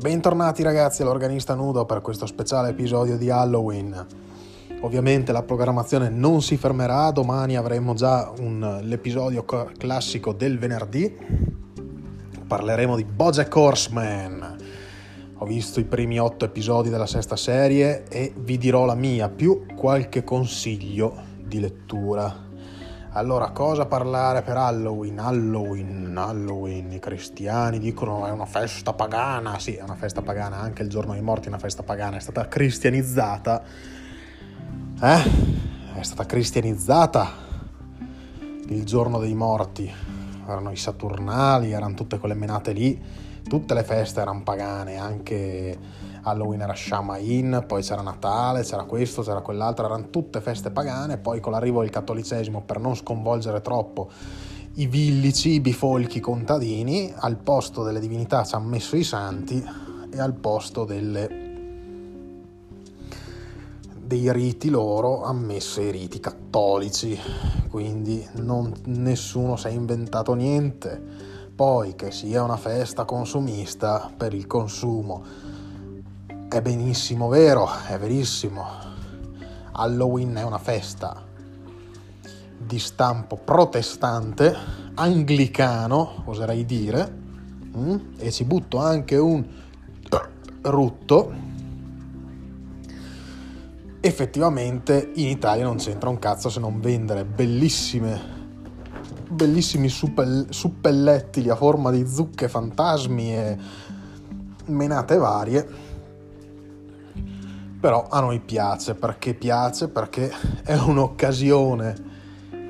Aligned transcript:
Bentornati 0.00 0.62
ragazzi 0.62 1.02
all'Organista 1.02 1.52
Nudo 1.52 1.84
per 1.84 2.00
questo 2.00 2.24
speciale 2.24 2.70
episodio 2.70 3.18
di 3.18 3.28
Halloween. 3.28 4.06
Ovviamente 4.80 5.30
la 5.30 5.42
programmazione 5.42 6.08
non 6.08 6.40
si 6.40 6.56
fermerà, 6.56 7.10
domani 7.10 7.54
avremo 7.54 7.92
già 7.92 8.32
un, 8.38 8.80
l'episodio 8.82 9.44
classico 9.44 10.32
del 10.32 10.58
venerdì. 10.58 11.14
Parleremo 12.46 12.96
di 12.96 13.04
Bojack 13.04 13.54
Horseman. 13.54 14.56
Ho 15.36 15.44
visto 15.44 15.80
i 15.80 15.84
primi 15.84 16.18
otto 16.18 16.46
episodi 16.46 16.88
della 16.88 17.06
sesta 17.06 17.36
serie 17.36 18.04
e 18.08 18.32
vi 18.34 18.56
dirò 18.56 18.86
la 18.86 18.94
mia, 18.94 19.28
più 19.28 19.66
qualche 19.76 20.24
consiglio 20.24 21.14
di 21.44 21.60
lettura. 21.60 22.48
Allora, 23.12 23.50
cosa 23.50 23.86
parlare 23.86 24.42
per 24.42 24.56
Halloween? 24.56 25.18
Halloween, 25.18 26.16
Halloween, 26.16 26.92
i 26.92 27.00
cristiani 27.00 27.80
dicono 27.80 28.24
è 28.24 28.30
una 28.30 28.46
festa 28.46 28.92
pagana, 28.92 29.58
sì, 29.58 29.74
è 29.74 29.82
una 29.82 29.96
festa 29.96 30.22
pagana, 30.22 30.58
anche 30.58 30.84
il 30.84 30.88
giorno 30.88 31.14
dei 31.14 31.20
morti 31.20 31.46
è 31.46 31.48
una 31.48 31.58
festa 31.58 31.82
pagana, 31.82 32.18
è 32.18 32.20
stata 32.20 32.46
cristianizzata, 32.46 33.62
eh? 35.02 35.22
È 35.98 36.02
stata 36.02 36.24
cristianizzata 36.24 37.28
il 38.68 38.84
giorno 38.84 39.18
dei 39.18 39.34
morti, 39.34 39.92
erano 40.46 40.70
i 40.70 40.76
Saturnali, 40.76 41.72
erano 41.72 41.94
tutte 41.94 42.16
quelle 42.20 42.34
menate 42.34 42.70
lì, 42.70 43.02
tutte 43.42 43.74
le 43.74 43.82
feste 43.82 44.20
erano 44.20 44.44
pagane, 44.44 44.98
anche 44.98 45.76
Halloween 46.22 46.60
era 46.60 46.74
Shamain, 46.74 47.64
poi 47.66 47.82
c'era 47.82 48.02
Natale, 48.02 48.62
c'era 48.62 48.84
questo, 48.84 49.22
c'era 49.22 49.40
quell'altro, 49.40 49.84
erano 49.86 50.10
tutte 50.10 50.40
feste 50.40 50.70
pagane, 50.70 51.18
poi 51.18 51.40
con 51.40 51.52
l'arrivo 51.52 51.80
del 51.80 51.90
cattolicesimo 51.90 52.62
per 52.62 52.78
non 52.80 52.94
sconvolgere 52.94 53.60
troppo 53.60 54.10
i 54.74 54.86
villici, 54.86 55.50
i 55.50 55.60
bifolchi 55.60 56.20
contadini, 56.20 57.12
al 57.14 57.36
posto 57.36 57.82
delle 57.82 58.00
divinità 58.00 58.44
ci 58.44 58.54
hanno 58.54 58.68
messo 58.68 58.96
i 58.96 59.02
santi 59.02 59.62
e 60.12 60.20
al 60.20 60.34
posto 60.34 60.84
delle, 60.84 61.40
dei 64.10 64.32
riti 64.32 64.70
loro 64.70 65.22
hanno 65.22 65.46
messo 65.46 65.80
i 65.80 65.90
riti 65.90 66.20
cattolici, 66.20 67.18
quindi 67.68 68.26
non, 68.34 68.72
nessuno 68.86 69.56
si 69.56 69.66
è 69.66 69.70
inventato 69.70 70.34
niente. 70.34 71.38
Poi 71.54 71.94
che 71.94 72.10
sia 72.10 72.42
una 72.42 72.56
festa 72.56 73.04
consumista 73.04 74.10
per 74.16 74.32
il 74.32 74.46
consumo 74.46 75.22
è 76.50 76.60
benissimo 76.60 77.28
vero, 77.28 77.68
è 77.86 77.96
verissimo. 77.96 78.66
Halloween 79.70 80.34
è 80.34 80.42
una 80.42 80.58
festa 80.58 81.24
di 82.58 82.78
stampo 82.80 83.36
protestante, 83.36 84.54
anglicano, 84.94 86.22
oserei 86.24 86.64
dire, 86.66 87.18
mm? 87.76 87.96
e 88.18 88.32
ci 88.32 88.44
butto 88.44 88.78
anche 88.78 89.16
un 89.16 89.46
rutto. 90.62 91.32
Effettivamente 94.00 95.12
in 95.14 95.28
Italia 95.28 95.62
non 95.62 95.76
c'entra 95.76 96.08
un 96.08 96.18
cazzo 96.18 96.48
se 96.48 96.58
non 96.58 96.80
vendere 96.80 97.24
bellissime, 97.24 98.20
bellissimi 99.28 99.88
suppellettili 99.88 101.48
a 101.48 101.54
forma 101.54 101.92
di 101.92 102.04
zucche 102.08 102.48
fantasmi 102.48 103.36
e 103.36 103.56
menate 104.66 105.16
varie 105.16 105.89
però 107.80 108.06
a 108.10 108.20
noi 108.20 108.40
piace, 108.40 108.94
perché 108.94 109.32
piace? 109.32 109.88
Perché 109.88 110.30
è 110.62 110.74
un'occasione 110.74 111.96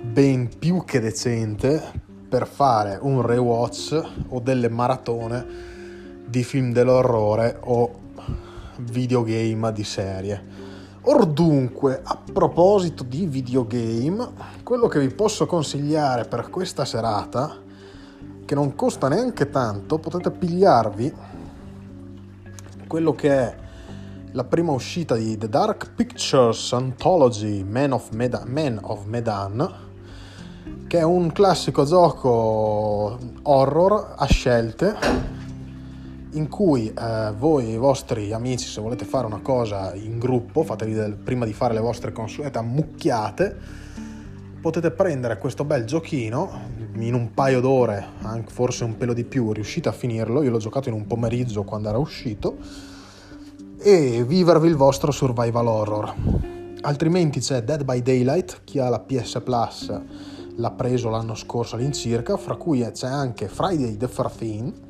ben 0.02 0.48
più 0.56 0.84
che 0.84 1.00
decente 1.00 2.08
per 2.28 2.46
fare 2.46 2.96
un 3.02 3.20
rewatch 3.20 4.00
o 4.28 4.38
delle 4.38 4.68
maratone 4.68 5.44
di 6.24 6.44
film 6.44 6.72
dell'orrore 6.72 7.58
o 7.64 7.98
videogame 8.78 9.72
di 9.72 9.82
serie. 9.82 10.58
Or 11.02 11.26
dunque, 11.26 12.00
a 12.04 12.16
proposito 12.32 13.02
di 13.02 13.26
videogame, 13.26 14.28
quello 14.62 14.86
che 14.86 15.00
vi 15.00 15.08
posso 15.08 15.44
consigliare 15.44 16.24
per 16.24 16.50
questa 16.50 16.84
serata, 16.84 17.56
che 18.44 18.54
non 18.54 18.76
costa 18.76 19.08
neanche 19.08 19.50
tanto, 19.50 19.98
potete 19.98 20.30
pigliarvi 20.30 21.14
quello 22.86 23.14
che 23.14 23.30
è 23.30 23.56
la 24.32 24.44
prima 24.44 24.70
uscita 24.70 25.16
di 25.16 25.36
The 25.36 25.48
Dark 25.48 25.90
Pictures 25.94 26.72
Anthology 26.72 27.64
Man 27.64 27.90
of, 27.92 28.10
Medan, 28.10 28.48
Man 28.48 28.78
of 28.80 29.04
Medan, 29.06 29.74
che 30.86 30.98
è 30.98 31.02
un 31.02 31.32
classico 31.32 31.84
gioco 31.84 33.18
horror 33.42 34.14
a 34.16 34.26
scelte 34.26 34.94
in 36.32 36.48
cui 36.48 36.92
eh, 36.96 37.32
voi 37.36 37.70
e 37.70 37.72
i 37.72 37.76
vostri 37.76 38.32
amici, 38.32 38.68
se 38.68 38.80
volete 38.80 39.04
fare 39.04 39.26
una 39.26 39.40
cosa 39.40 39.94
in 39.94 40.20
gruppo, 40.20 40.62
fatevi 40.62 40.92
del, 40.92 41.16
prima 41.16 41.44
di 41.44 41.52
fare 41.52 41.74
le 41.74 41.80
vostre 41.80 42.12
consuete 42.12 42.58
ammucchiate, 42.58 43.56
potete 44.60 44.92
prendere 44.92 45.38
questo 45.38 45.64
bel 45.64 45.84
giochino 45.84 46.68
in 46.94 47.14
un 47.14 47.34
paio 47.34 47.60
d'ore, 47.60 48.06
forse 48.46 48.84
un 48.84 48.96
pelo 48.96 49.12
di 49.12 49.24
più, 49.24 49.50
riuscite 49.50 49.88
a 49.88 49.92
finirlo. 49.92 50.42
Io 50.44 50.50
l'ho 50.50 50.58
giocato 50.58 50.88
in 50.88 50.94
un 50.94 51.06
pomeriggio 51.08 51.64
quando 51.64 51.88
era 51.88 51.98
uscito 51.98 52.89
e 53.82 54.24
vivervi 54.24 54.68
il 54.68 54.76
vostro 54.76 55.10
survival 55.10 55.66
horror. 55.66 56.14
Altrimenti 56.82 57.40
c'è 57.40 57.62
Dead 57.62 57.84
by 57.84 58.02
Daylight, 58.02 58.62
chi 58.64 58.78
ha 58.78 58.88
la 58.88 59.00
PS 59.00 59.40
Plus 59.42 60.00
l'ha 60.56 60.70
preso 60.72 61.08
l'anno 61.08 61.34
scorso 61.34 61.76
all'incirca, 61.76 62.36
fra 62.36 62.56
cui 62.56 62.86
c'è 62.92 63.06
anche 63.06 63.48
Friday 63.48 63.96
the 63.96 64.08
13 64.08 64.88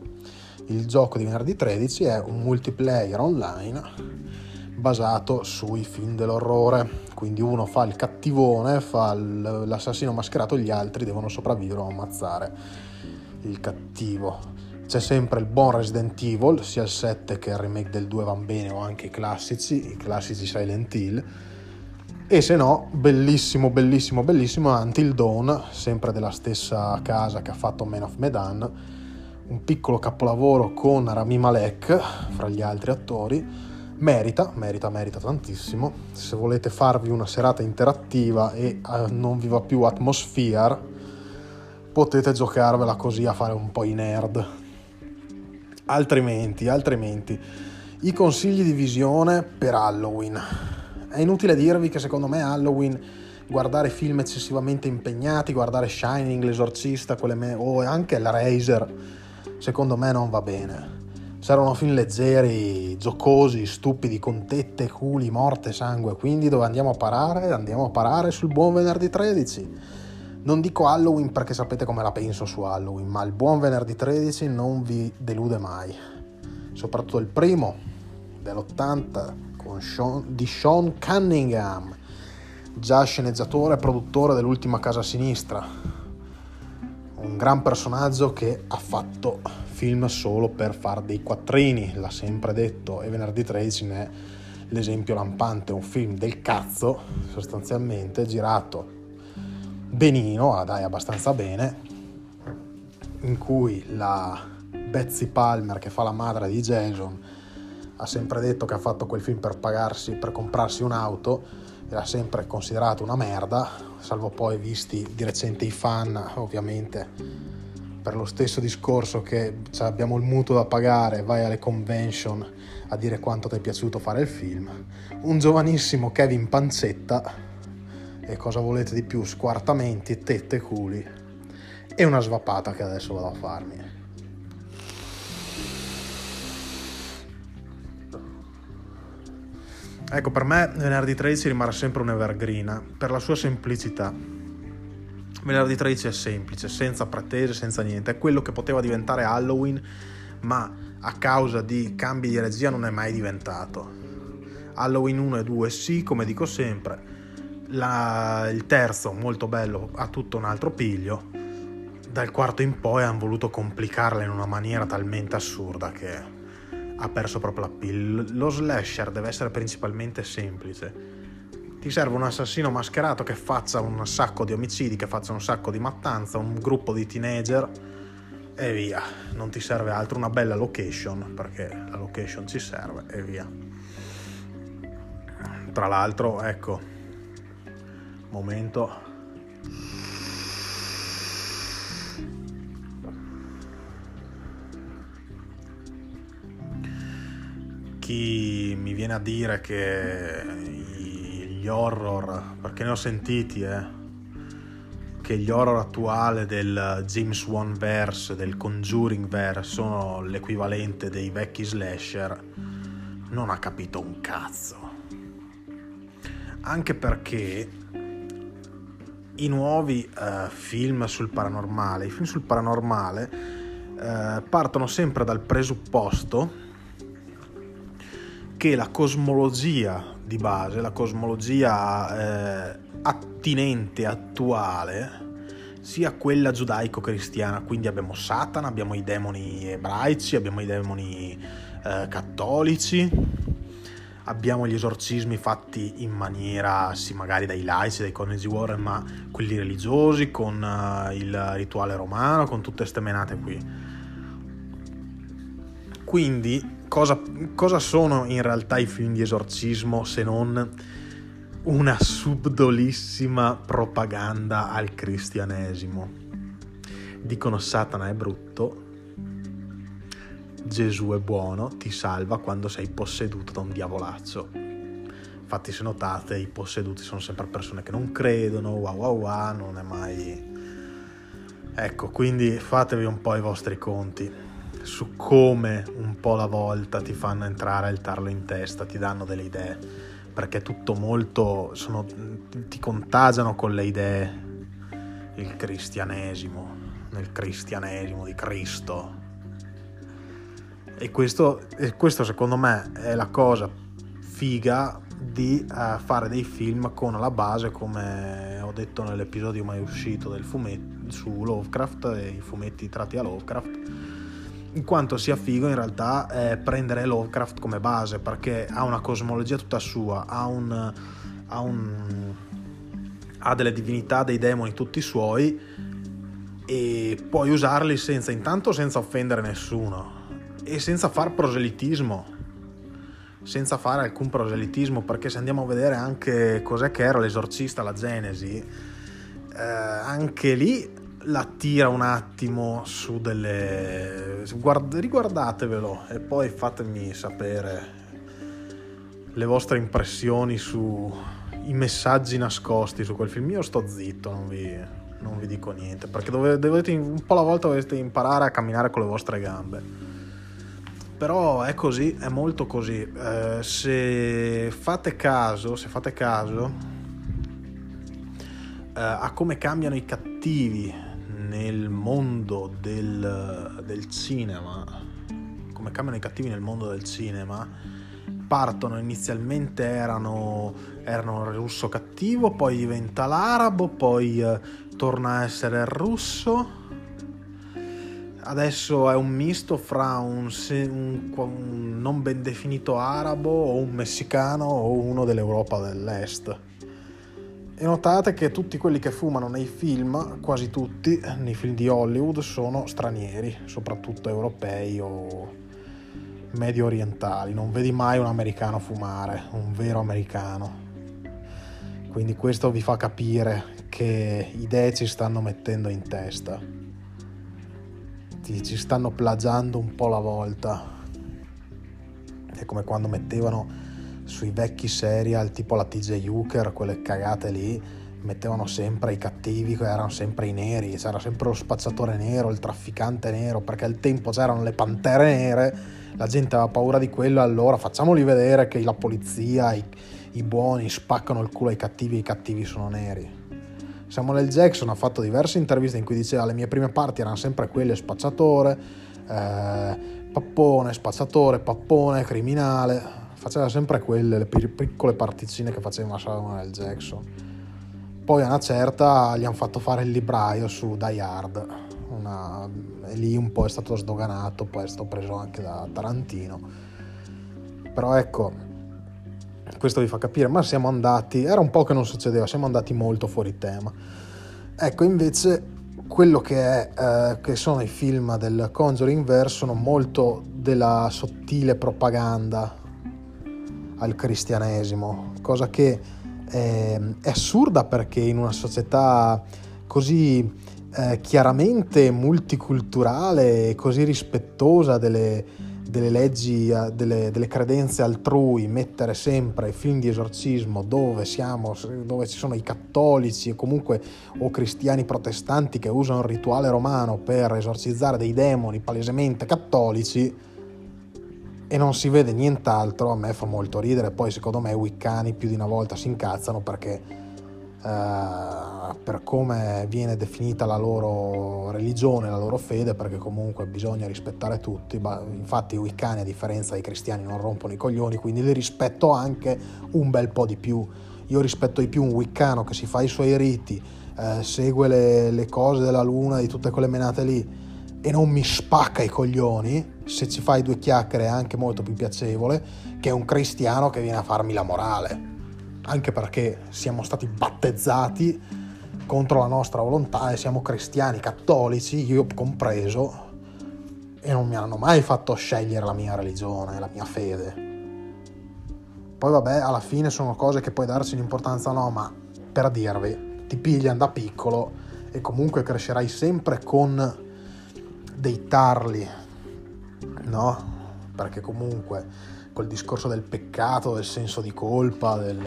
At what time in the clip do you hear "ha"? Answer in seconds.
27.52-27.54, 88.66-88.76, 107.96-108.06, 108.74-108.78, 159.94-160.08, 166.96-167.08, 213.50-213.58, 318.70-318.84, 320.26-320.44, 321.46-321.60, 323.38-323.54, 444.88-444.96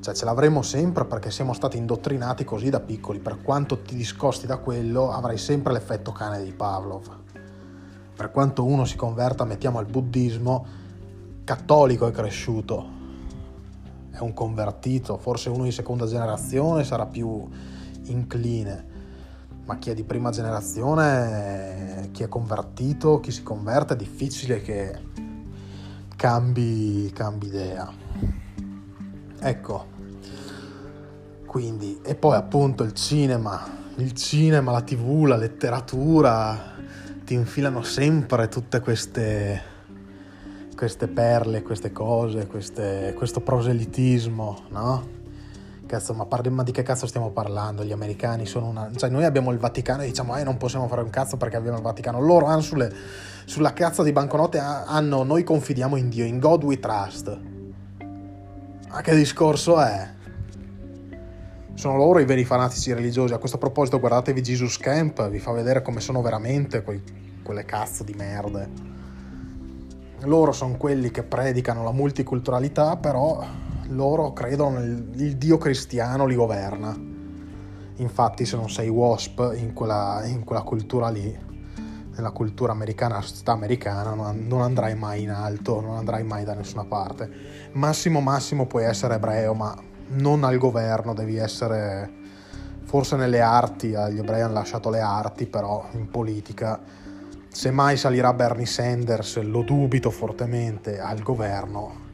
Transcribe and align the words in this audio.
cioè 0.00 0.14
ce 0.14 0.24
l'avremo 0.24 0.62
sempre 0.62 1.04
perché 1.04 1.32
siamo 1.32 1.52
stati 1.52 1.78
indottrinati 1.78 2.44
così 2.44 2.70
da 2.70 2.78
piccoli, 2.78 3.18
per 3.18 3.42
quanto 3.42 3.82
ti 3.82 3.96
discosti 3.96 4.46
da 4.46 4.58
quello 4.58 5.10
avrai 5.10 5.36
sempre 5.36 5.72
l'effetto 5.72 6.12
cane 6.12 6.44
di 6.44 6.52
Pavlov. 6.52 7.24
Per 8.14 8.30
quanto 8.30 8.64
uno 8.64 8.84
si 8.84 8.94
converta, 8.94 9.44
mettiamo 9.44 9.78
al 9.78 9.86
buddismo, 9.86 10.64
cattolico 11.42 12.06
è 12.06 12.12
cresciuto, 12.12 12.88
è 14.12 14.20
un 14.20 14.32
convertito, 14.32 15.18
forse 15.18 15.50
uno 15.50 15.64
di 15.64 15.72
seconda 15.72 16.06
generazione 16.06 16.84
sarà 16.84 17.06
più 17.06 17.48
incline, 18.04 18.86
ma 19.64 19.76
chi 19.78 19.90
è 19.90 19.94
di 19.94 20.04
prima 20.04 20.30
generazione, 20.30 22.10
chi 22.12 22.22
è 22.22 22.28
convertito, 22.28 23.18
chi 23.18 23.32
si 23.32 23.42
converte, 23.42 23.94
è 23.94 23.96
difficile 23.96 24.62
che 24.62 25.24
cambi, 26.16 27.10
cambi 27.14 27.46
idea. 27.46 27.92
Ecco, 29.38 29.86
quindi, 31.46 32.00
e 32.02 32.14
poi 32.14 32.36
appunto 32.36 32.82
il 32.82 32.92
cinema, 32.92 33.62
il 33.96 34.12
cinema, 34.12 34.72
la 34.72 34.82
tv, 34.82 35.24
la 35.24 35.36
letteratura, 35.36 36.74
ti 37.24 37.34
infilano 37.34 37.82
sempre 37.82 38.48
tutte 38.48 38.80
queste, 38.80 39.62
queste 40.76 41.06
perle, 41.06 41.62
queste 41.62 41.92
cose, 41.92 42.46
queste, 42.46 43.14
questo 43.16 43.40
proselitismo, 43.40 44.64
no? 44.70 45.15
Cazzo, 45.86 46.14
ma, 46.14 46.26
parli, 46.26 46.50
ma, 46.50 46.64
di 46.64 46.72
che 46.72 46.82
cazzo 46.82 47.06
stiamo 47.06 47.30
parlando? 47.30 47.84
Gli 47.84 47.92
americani 47.92 48.44
sono 48.44 48.66
una... 48.66 48.90
Cioè, 48.94 49.08
noi 49.08 49.24
abbiamo 49.24 49.52
il 49.52 49.58
Vaticano 49.58 50.02
e 50.02 50.06
diciamo, 50.06 50.36
eh, 50.36 50.42
non 50.42 50.56
possiamo 50.56 50.88
fare 50.88 51.02
un 51.02 51.10
cazzo 51.10 51.36
perché 51.36 51.56
abbiamo 51.56 51.76
il 51.76 51.82
Vaticano. 51.84 52.20
Loro 52.20 52.46
hanno 52.46 52.60
sulle, 52.60 52.92
sulla 53.44 53.72
cazzo 53.72 54.02
di 54.02 54.10
banconote, 54.10 54.58
hanno, 54.58 55.22
noi 55.22 55.44
confidiamo 55.44 55.94
in 55.94 56.08
Dio, 56.08 56.24
in 56.24 56.40
God 56.40 56.64
we 56.64 56.80
trust. 56.80 57.38
Ma 58.88 59.00
che 59.00 59.14
discorso 59.14 59.80
è? 59.80 60.08
Sono 61.74 61.96
loro 61.96 62.18
i 62.18 62.24
veri 62.24 62.44
fanatici 62.44 62.92
religiosi. 62.92 63.32
A 63.32 63.38
questo 63.38 63.58
proposito, 63.58 64.00
guardatevi 64.00 64.42
Jesus 64.42 64.78
Camp, 64.78 65.28
vi 65.28 65.38
fa 65.38 65.52
vedere 65.52 65.82
come 65.82 66.00
sono 66.00 66.20
veramente 66.20 66.82
quei, 66.82 67.00
quelle 67.44 67.64
cazzo 67.64 68.02
di 68.02 68.14
merde. 68.14 68.94
Loro 70.22 70.50
sono 70.50 70.76
quelli 70.76 71.12
che 71.12 71.22
predicano 71.22 71.84
la 71.84 71.92
multiculturalità, 71.92 72.96
però 72.96 73.44
loro 73.88 74.32
credono 74.32 74.78
nel 74.78 75.10
il 75.16 75.36
Dio 75.36 75.58
cristiano 75.58 76.26
li 76.26 76.34
governa. 76.34 77.14
Infatti 77.98 78.44
se 78.44 78.56
non 78.56 78.68
sei 78.68 78.88
WASP 78.88 79.54
in 79.56 79.72
quella, 79.72 80.22
in 80.26 80.44
quella 80.44 80.62
cultura 80.62 81.08
lì, 81.08 81.44
nella 82.14 82.30
cultura 82.30 82.72
americana, 82.72 83.20
società 83.20 83.52
americana, 83.52 84.14
non 84.32 84.60
andrai 84.60 84.94
mai 84.94 85.22
in 85.22 85.30
alto, 85.30 85.80
non 85.80 85.96
andrai 85.96 86.22
mai 86.22 86.44
da 86.44 86.54
nessuna 86.54 86.84
parte. 86.84 87.30
Massimo 87.72 88.20
massimo 88.20 88.66
puoi 88.66 88.84
essere 88.84 89.14
ebreo, 89.14 89.54
ma 89.54 89.74
non 90.08 90.44
al 90.44 90.58
governo, 90.58 91.14
devi 91.14 91.36
essere 91.36 92.24
forse 92.84 93.16
nelle 93.16 93.40
arti, 93.40 93.94
agli 93.94 94.18
ebrei 94.18 94.42
hanno 94.42 94.54
lasciato 94.54 94.90
le 94.90 95.00
arti, 95.00 95.46
però 95.46 95.86
in 95.92 96.08
politica, 96.08 96.80
se 97.48 97.70
mai 97.70 97.96
salirà 97.96 98.32
Bernie 98.32 98.66
Sanders, 98.66 99.42
lo 99.42 99.62
dubito 99.62 100.10
fortemente, 100.10 101.00
al 101.00 101.22
governo, 101.22 102.04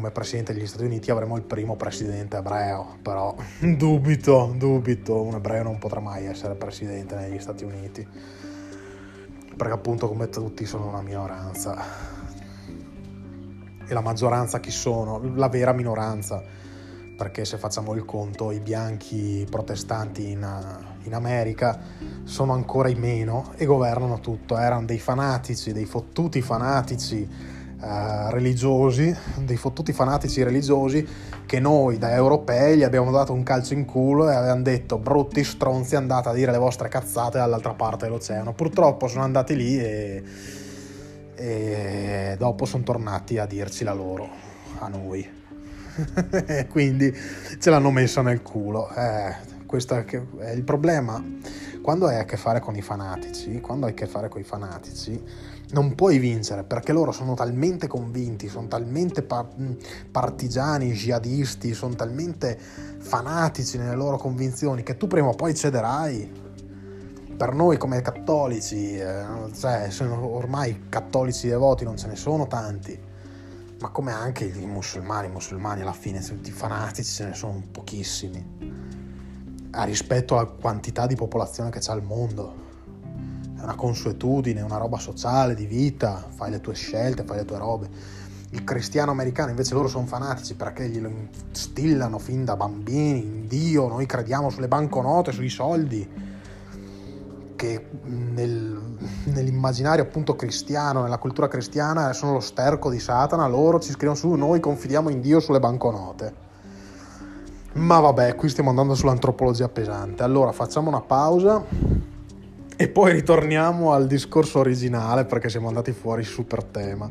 come 0.00 0.12
presidente 0.12 0.54
degli 0.54 0.66
Stati 0.66 0.84
Uniti 0.84 1.10
avremo 1.10 1.36
il 1.36 1.42
primo 1.42 1.76
presidente 1.76 2.38
ebreo, 2.38 2.96
però 3.02 3.36
dubito, 3.76 4.54
dubito, 4.56 5.20
un 5.20 5.34
ebreo 5.34 5.62
non 5.62 5.78
potrà 5.78 6.00
mai 6.00 6.24
essere 6.24 6.54
presidente 6.54 7.14
negli 7.16 7.38
Stati 7.38 7.64
Uniti, 7.64 8.06
perché 9.54 9.72
appunto 9.74 10.08
come 10.08 10.30
tutti 10.30 10.64
sono 10.64 10.86
una 10.86 11.02
minoranza. 11.02 11.76
E 13.86 13.92
la 13.92 14.00
maggioranza 14.00 14.58
chi 14.58 14.70
sono? 14.70 15.20
La 15.34 15.48
vera 15.48 15.72
minoranza, 15.72 16.42
perché 17.14 17.44
se 17.44 17.58
facciamo 17.58 17.94
il 17.94 18.06
conto 18.06 18.52
i 18.52 18.60
bianchi 18.60 19.46
protestanti 19.50 20.30
in, 20.30 20.48
in 21.02 21.12
America 21.12 21.78
sono 22.24 22.54
ancora 22.54 22.88
i 22.88 22.94
meno 22.94 23.52
e 23.56 23.66
governano 23.66 24.20
tutto, 24.20 24.56
erano 24.56 24.86
dei 24.86 24.98
fanatici, 24.98 25.72
dei 25.72 25.84
fottuti 25.84 26.40
fanatici 26.40 27.58
eh, 27.82 28.30
religiosi, 28.30 29.14
dei 29.38 29.56
fottuti 29.56 29.92
fanatici 29.92 30.42
religiosi 30.42 31.06
che 31.46 31.60
noi 31.60 31.98
da 31.98 32.12
europei 32.12 32.76
gli 32.76 32.82
abbiamo 32.82 33.10
dato 33.10 33.32
un 33.32 33.42
calcio 33.42 33.74
in 33.74 33.84
culo 33.84 34.30
e 34.30 34.34
avevano 34.34 34.62
detto 34.62 34.98
brutti 34.98 35.42
stronzi 35.42 35.96
andate 35.96 36.28
a 36.28 36.32
dire 36.32 36.52
le 36.52 36.58
vostre 36.58 36.88
cazzate 36.88 37.38
dall'altra 37.38 37.72
parte 37.74 38.04
dell'oceano. 38.04 38.52
Purtroppo 38.52 39.08
sono 39.08 39.24
andati 39.24 39.56
lì 39.56 39.78
e, 39.78 40.22
e 41.34 42.34
dopo 42.38 42.66
sono 42.66 42.82
tornati 42.82 43.38
a 43.38 43.46
dirci 43.46 43.82
la 43.82 43.94
loro, 43.94 44.28
a 44.78 44.88
noi. 44.88 45.28
Quindi 46.68 47.12
ce 47.58 47.70
l'hanno 47.70 47.90
messa 47.90 48.22
nel 48.22 48.42
culo. 48.42 48.88
Eh, 48.94 49.34
questo 49.66 49.94
è 49.96 50.50
il 50.52 50.62
problema. 50.62 51.22
Quando 51.82 52.06
hai 52.06 52.18
a 52.18 52.24
che 52.24 52.36
fare 52.36 52.60
con 52.60 52.76
i 52.76 52.82
fanatici, 52.82 53.60
quando 53.60 53.86
hai 53.86 53.92
a 53.92 53.94
che 53.94 54.06
fare 54.06 54.28
con 54.28 54.40
i 54.40 54.44
fanatici, 54.44 55.20
non 55.72 55.94
puoi 55.94 56.18
vincere 56.18 56.64
perché 56.64 56.92
loro 56.92 57.12
sono 57.12 57.34
talmente 57.34 57.86
convinti, 57.86 58.48
sono 58.48 58.66
talmente 58.66 59.22
pa- 59.22 59.48
partigiani, 60.10 60.92
jihadisti, 60.92 61.74
sono 61.74 61.94
talmente 61.94 62.58
fanatici 62.98 63.78
nelle 63.78 63.94
loro 63.94 64.16
convinzioni 64.16 64.82
che 64.82 64.96
tu 64.96 65.06
prima 65.06 65.28
o 65.28 65.34
poi 65.34 65.54
cederai. 65.54 66.48
Per 67.36 67.54
noi 67.54 67.78
come 67.78 68.02
cattolici, 68.02 68.98
eh, 68.98 69.24
cioè, 69.54 69.88
ormai 70.00 70.88
cattolici 70.88 71.48
devoti 71.48 71.84
non 71.84 71.96
ce 71.96 72.08
ne 72.08 72.16
sono 72.16 72.46
tanti, 72.46 72.98
ma 73.80 73.88
come 73.88 74.12
anche 74.12 74.44
i 74.44 74.66
musulmani, 74.66 75.28
i 75.28 75.30
musulmani 75.30 75.80
alla 75.80 75.94
fine, 75.94 76.20
tutti 76.20 76.50
fanatici 76.50 77.14
ce 77.14 77.24
ne 77.24 77.34
sono 77.34 77.62
pochissimi, 77.70 78.58
a 79.70 79.84
rispetto 79.84 80.36
alla 80.36 80.50
quantità 80.50 81.06
di 81.06 81.14
popolazione 81.14 81.70
che 81.70 81.78
c'è 81.78 81.92
al 81.92 82.02
mondo 82.02 82.68
è 83.60 83.64
una 83.64 83.74
consuetudine, 83.74 84.62
una 84.62 84.78
roba 84.78 84.98
sociale, 84.98 85.54
di 85.54 85.66
vita, 85.66 86.24
fai 86.30 86.50
le 86.50 86.60
tue 86.60 86.74
scelte, 86.74 87.24
fai 87.24 87.38
le 87.38 87.44
tue 87.44 87.58
robe. 87.58 87.88
Il 88.52 88.64
cristiano 88.64 89.10
americano 89.10 89.50
invece 89.50 89.74
loro 89.74 89.86
sono 89.86 90.06
fanatici 90.06 90.54
perché 90.54 90.88
glielo 90.88 91.10
instillano 91.48 92.18
fin 92.18 92.44
da 92.44 92.56
bambini, 92.56 93.22
in 93.22 93.46
Dio, 93.46 93.86
noi 93.86 94.06
crediamo 94.06 94.48
sulle 94.48 94.66
banconote, 94.66 95.30
sui 95.30 95.50
soldi, 95.50 96.08
che 97.54 97.86
nel, 98.04 98.96
nell'immaginario 99.24 100.02
appunto 100.02 100.34
cristiano, 100.34 101.02
nella 101.02 101.18
cultura 101.18 101.46
cristiana 101.46 102.14
sono 102.14 102.32
lo 102.32 102.40
sterco 102.40 102.88
di 102.88 102.98
Satana, 102.98 103.46
loro 103.46 103.78
ci 103.78 103.90
scrivono 103.90 104.16
su, 104.16 104.30
noi 104.30 104.58
confidiamo 104.58 105.10
in 105.10 105.20
Dio 105.20 105.38
sulle 105.38 105.60
banconote. 105.60 106.48
Ma 107.74 108.00
vabbè, 108.00 108.34
qui 108.34 108.48
stiamo 108.48 108.70
andando 108.70 108.94
sull'antropologia 108.94 109.68
pesante. 109.68 110.22
Allora 110.24 110.50
facciamo 110.50 110.88
una 110.88 111.02
pausa 111.02 111.64
e 112.80 112.88
poi 112.88 113.12
ritorniamo 113.12 113.92
al 113.92 114.06
discorso 114.06 114.58
originale 114.58 115.26
perché 115.26 115.50
siamo 115.50 115.68
andati 115.68 115.92
fuori 115.92 116.24
super 116.24 116.64
tema. 116.64 117.10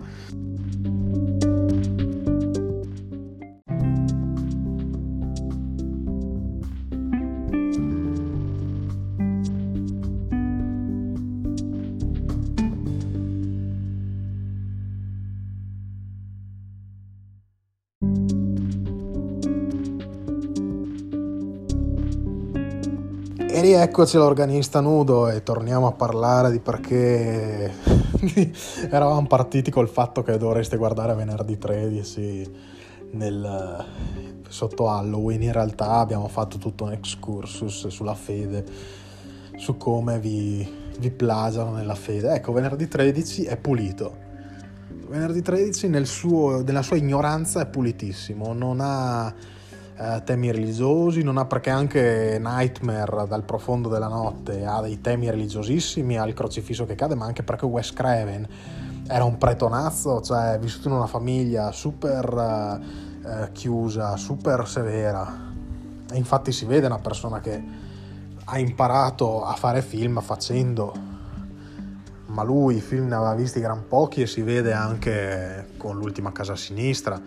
E 23.60 23.62
rieccoci 23.62 24.16
all'organista 24.16 24.80
nudo 24.80 25.28
e 25.28 25.44
torniamo 25.44 25.86
a 25.86 25.92
parlare 25.92 26.50
di 26.50 26.62
perché 26.62 27.70
eravamo 28.89 29.28
partiti 29.28 29.70
col 29.70 29.89
fatto 29.89 30.24
che 30.24 30.38
dovreste 30.38 30.78
guardare 30.78 31.13
venerdì 31.13 31.58
13 31.58 32.51
nel, 33.12 33.86
sotto 34.48 34.89
Halloween. 34.89 35.42
In 35.42 35.51
realtà 35.51 35.96
abbiamo 35.96 36.30
fatto 36.30 36.58
tutto 36.58 36.86
un 36.86 36.94
excursus 36.94 37.88
sulla 37.88 38.16
fede, 38.16 38.63
su 39.58 39.75
come 39.75 40.20
vi, 40.20 40.66
vi 40.98 41.12
plagiano 41.12 41.74
nella 41.74 41.96
fede. 41.96 42.36
Ecco, 42.36 42.54
venerdì 42.54 42.88
13 42.88 43.44
è 43.44 43.58
pulito. 43.58 44.15
Venerdì 45.10 45.41
13 45.41 45.89
nel 45.89 46.08
suo, 46.08 46.63
nella 46.63 46.82
sua 46.82 46.95
ignoranza 46.95 47.60
è 47.60 47.65
pulitissimo, 47.65 48.54
non 48.54 48.78
ha 48.80 49.34
eh, 50.00 50.22
temi 50.24 50.50
religiosi, 50.50 51.24
non 51.24 51.38
ha 51.38 51.44
perché 51.44 51.70
anche 51.70 52.40
Nightmare 52.42 53.28
dal 53.28 53.44
profondo 53.44 53.90
della 53.90 54.08
notte 54.08 54.66
ha 54.66 54.80
dei 54.80 55.02
temi 55.02 55.30
religiosissimi, 55.30 56.18
ha 56.18 56.26
il 56.26 56.34
crocifisso 56.34 56.86
che 56.86 56.96
cade, 56.96 57.16
ma 57.16 57.26
anche 57.26 57.44
perché 57.44 57.66
Wes 57.66 57.92
Craven 57.92 58.48
era 59.08 59.26
un 59.26 59.38
pretonazzo, 59.38 60.22
cioè 60.22 60.58
vissuto 60.58 60.88
in 60.88 60.94
una 60.94 61.08
famiglia 61.08 61.74
super 61.74 62.80
eh, 63.26 63.52
chiusa, 63.52 64.16
super 64.16 64.66
severa. 64.66 65.48
E 66.10 66.16
infatti 66.16 66.54
si 66.54 66.64
vede 66.64 66.86
una 66.86 67.00
persona 67.00 67.42
che 67.42 67.62
ha 68.46 68.58
imparato 68.58 69.44
a 69.44 69.54
fare 69.56 69.82
film 69.82 70.22
facendo, 70.22 70.94
ma 72.28 72.44
lui 72.44 72.78
i 72.78 72.82
film 72.82 73.08
ne 73.08 73.16
aveva 73.16 73.36
visti 73.36 73.60
gran 73.60 73.86
pochi 73.86 74.22
e 74.22 74.28
si 74.28 74.44
vede 74.44 74.72
anche 74.72 75.72
con 75.76 75.98
l'ultima 75.98 76.32
casa 76.32 76.54
a 76.54 76.56
sinistra 76.56 77.22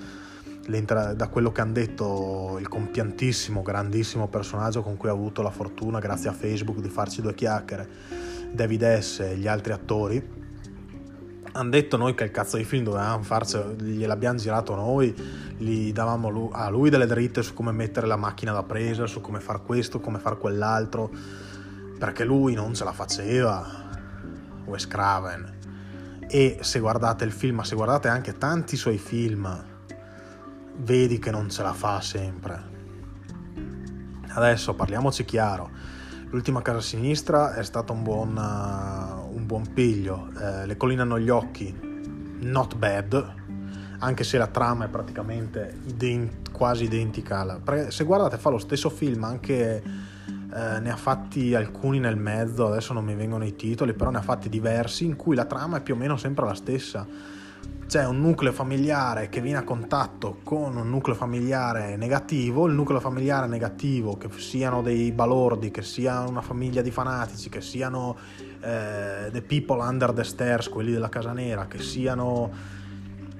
da 0.67 1.29
quello 1.29 1.51
che 1.51 1.61
hanno 1.61 1.73
detto 1.73 2.57
il 2.61 2.69
compiantissimo, 2.69 3.63
grandissimo 3.63 4.29
personaggio 4.29 4.83
con 4.83 4.97
cui 4.97 5.09
ho 5.09 5.13
avuto 5.13 5.43
la 5.43 5.51
fortuna, 5.51 5.99
grazie 5.99 6.31
a 6.31 6.33
Facebook, 6.33 6.79
di 6.79 6.89
farci 6.89 7.21
due 7.21 7.35
chiacchiere, 7.35 7.89
David 8.53 8.99
S. 8.99 9.21
e 9.21 9.37
gli 9.37 9.49
altri 9.49 9.73
attori, 9.73 10.41
hanno 11.55 11.71
detto 11.71 11.97
noi 11.97 12.15
che 12.15 12.25
il 12.25 12.31
cazzo 12.31 12.57
di 12.57 12.65
film 12.65 12.85
dovevamo 12.85 13.23
farci, 13.23 13.59
gliel'abbiamo 13.59 14.39
girato 14.39 14.75
noi, 14.75 15.15
gli 15.59 15.93
davamo 15.93 16.51
a 16.53 16.71
lui 16.71 16.89
delle 16.91 17.07
dritte 17.07 17.43
su 17.43 17.53
come 17.55 17.73
mettere 17.73 18.07
la 18.07 18.17
macchina 18.17 18.53
da 18.53 18.63
presa, 18.63 19.07
su 19.07 19.21
come 19.21 19.41
far 19.41 19.63
questo, 19.63 20.01
come 20.01 20.19
far 20.19 20.39
quell'altro, 20.39 21.11
perché 21.99 22.25
lui 22.25 22.55
non 22.55 22.75
ce 22.75 22.85
la 22.85 22.93
faceva, 22.93 23.91
Wes 24.65 24.87
Craven. 24.87 25.59
E 26.27 26.59
se 26.63 26.79
guardate 26.79 27.25
il 27.25 27.33
film, 27.33 27.57
ma 27.57 27.65
se 27.65 27.75
guardate 27.75 28.09
anche 28.09 28.39
tanti 28.39 28.77
suoi 28.77 28.97
film, 28.97 29.71
vedi 30.83 31.19
che 31.19 31.31
non 31.31 31.49
ce 31.49 31.63
la 31.63 31.73
fa 31.73 32.01
sempre. 32.01 32.71
Adesso 34.29 34.75
parliamoci 34.75 35.25
chiaro, 35.25 35.71
l'ultima 36.31 36.63
casa 36.63 36.81
sinistra 36.81 37.55
è 37.55 37.63
stato 37.63 37.93
un 37.93 38.03
buon, 38.03 38.37
uh, 38.37 39.35
un 39.35 39.47
buon 39.47 39.73
piglio, 39.73 40.31
eh, 40.41 40.67
le 40.67 40.77
colline 40.77 41.03
hanno 41.03 41.19
gli 41.19 41.29
occhi, 41.29 41.75
not 42.41 42.77
bad, 42.77 43.35
anche 43.99 44.25
se 44.25 44.39
la 44.39 44.47
trama 44.47 44.87
è 44.87 44.89
praticamente 44.89 45.79
ident- 45.87 46.51
quasi 46.51 46.85
identica. 46.85 47.61
Se 47.89 48.05
guardate 48.05 48.39
fa 48.39 48.49
lo 48.49 48.59
stesso 48.59 48.89
film, 48.89 49.23
anche 49.25 49.83
eh, 50.55 50.81
ne 50.81 50.91
ha 50.91 50.97
fatti 50.97 51.55
alcuni 51.55 52.01
nel 52.01 52.17
mezzo, 52.17 52.67
adesso 52.67 52.93
non 52.95 53.05
mi 53.05 53.15
vengono 53.15 53.45
i 53.45 53.55
titoli, 53.55 53.93
però 53.93 54.11
ne 54.11 54.19
ha 54.19 54.23
fatti 54.23 54.49
diversi 54.49 55.05
in 55.05 55.15
cui 55.15 55.37
la 55.37 55.45
trama 55.45 55.77
è 55.77 55.83
più 55.83 55.95
o 55.95 55.97
meno 55.97 56.17
sempre 56.17 56.47
la 56.47 56.55
stessa 56.55 57.07
c'è 57.93 58.07
un 58.07 58.21
nucleo 58.21 58.53
familiare 58.53 59.29
che 59.29 59.43
viene 59.43 59.59
a 59.59 59.65
contatto 59.65 60.39
con 60.43 60.77
un 60.79 60.89
nucleo 60.89 61.15
familiare 61.15 61.97
negativo, 61.97 62.67
il 62.67 62.73
nucleo 62.73 63.01
familiare 63.01 63.47
negativo, 63.47 64.17
che 64.17 64.31
siano 64.39 64.81
dei 64.81 65.13
balordi, 65.13 65.71
che 65.71 65.83
sia 65.83 66.21
una 66.21 66.41
famiglia 66.41 66.81
di 66.81 66.91
fanatici, 66.91 67.51
che 67.51 67.61
siano 67.61 68.17
eh, 68.63 69.29
the 69.31 69.43
people 69.43 69.79
under 69.83 70.13
the 70.13 70.25
stairs, 70.25 70.71
quelli 70.71 70.91
della 70.91 71.11
casa 71.11 71.33
nera, 71.33 71.67
che 71.67 71.81
siano 71.81 72.51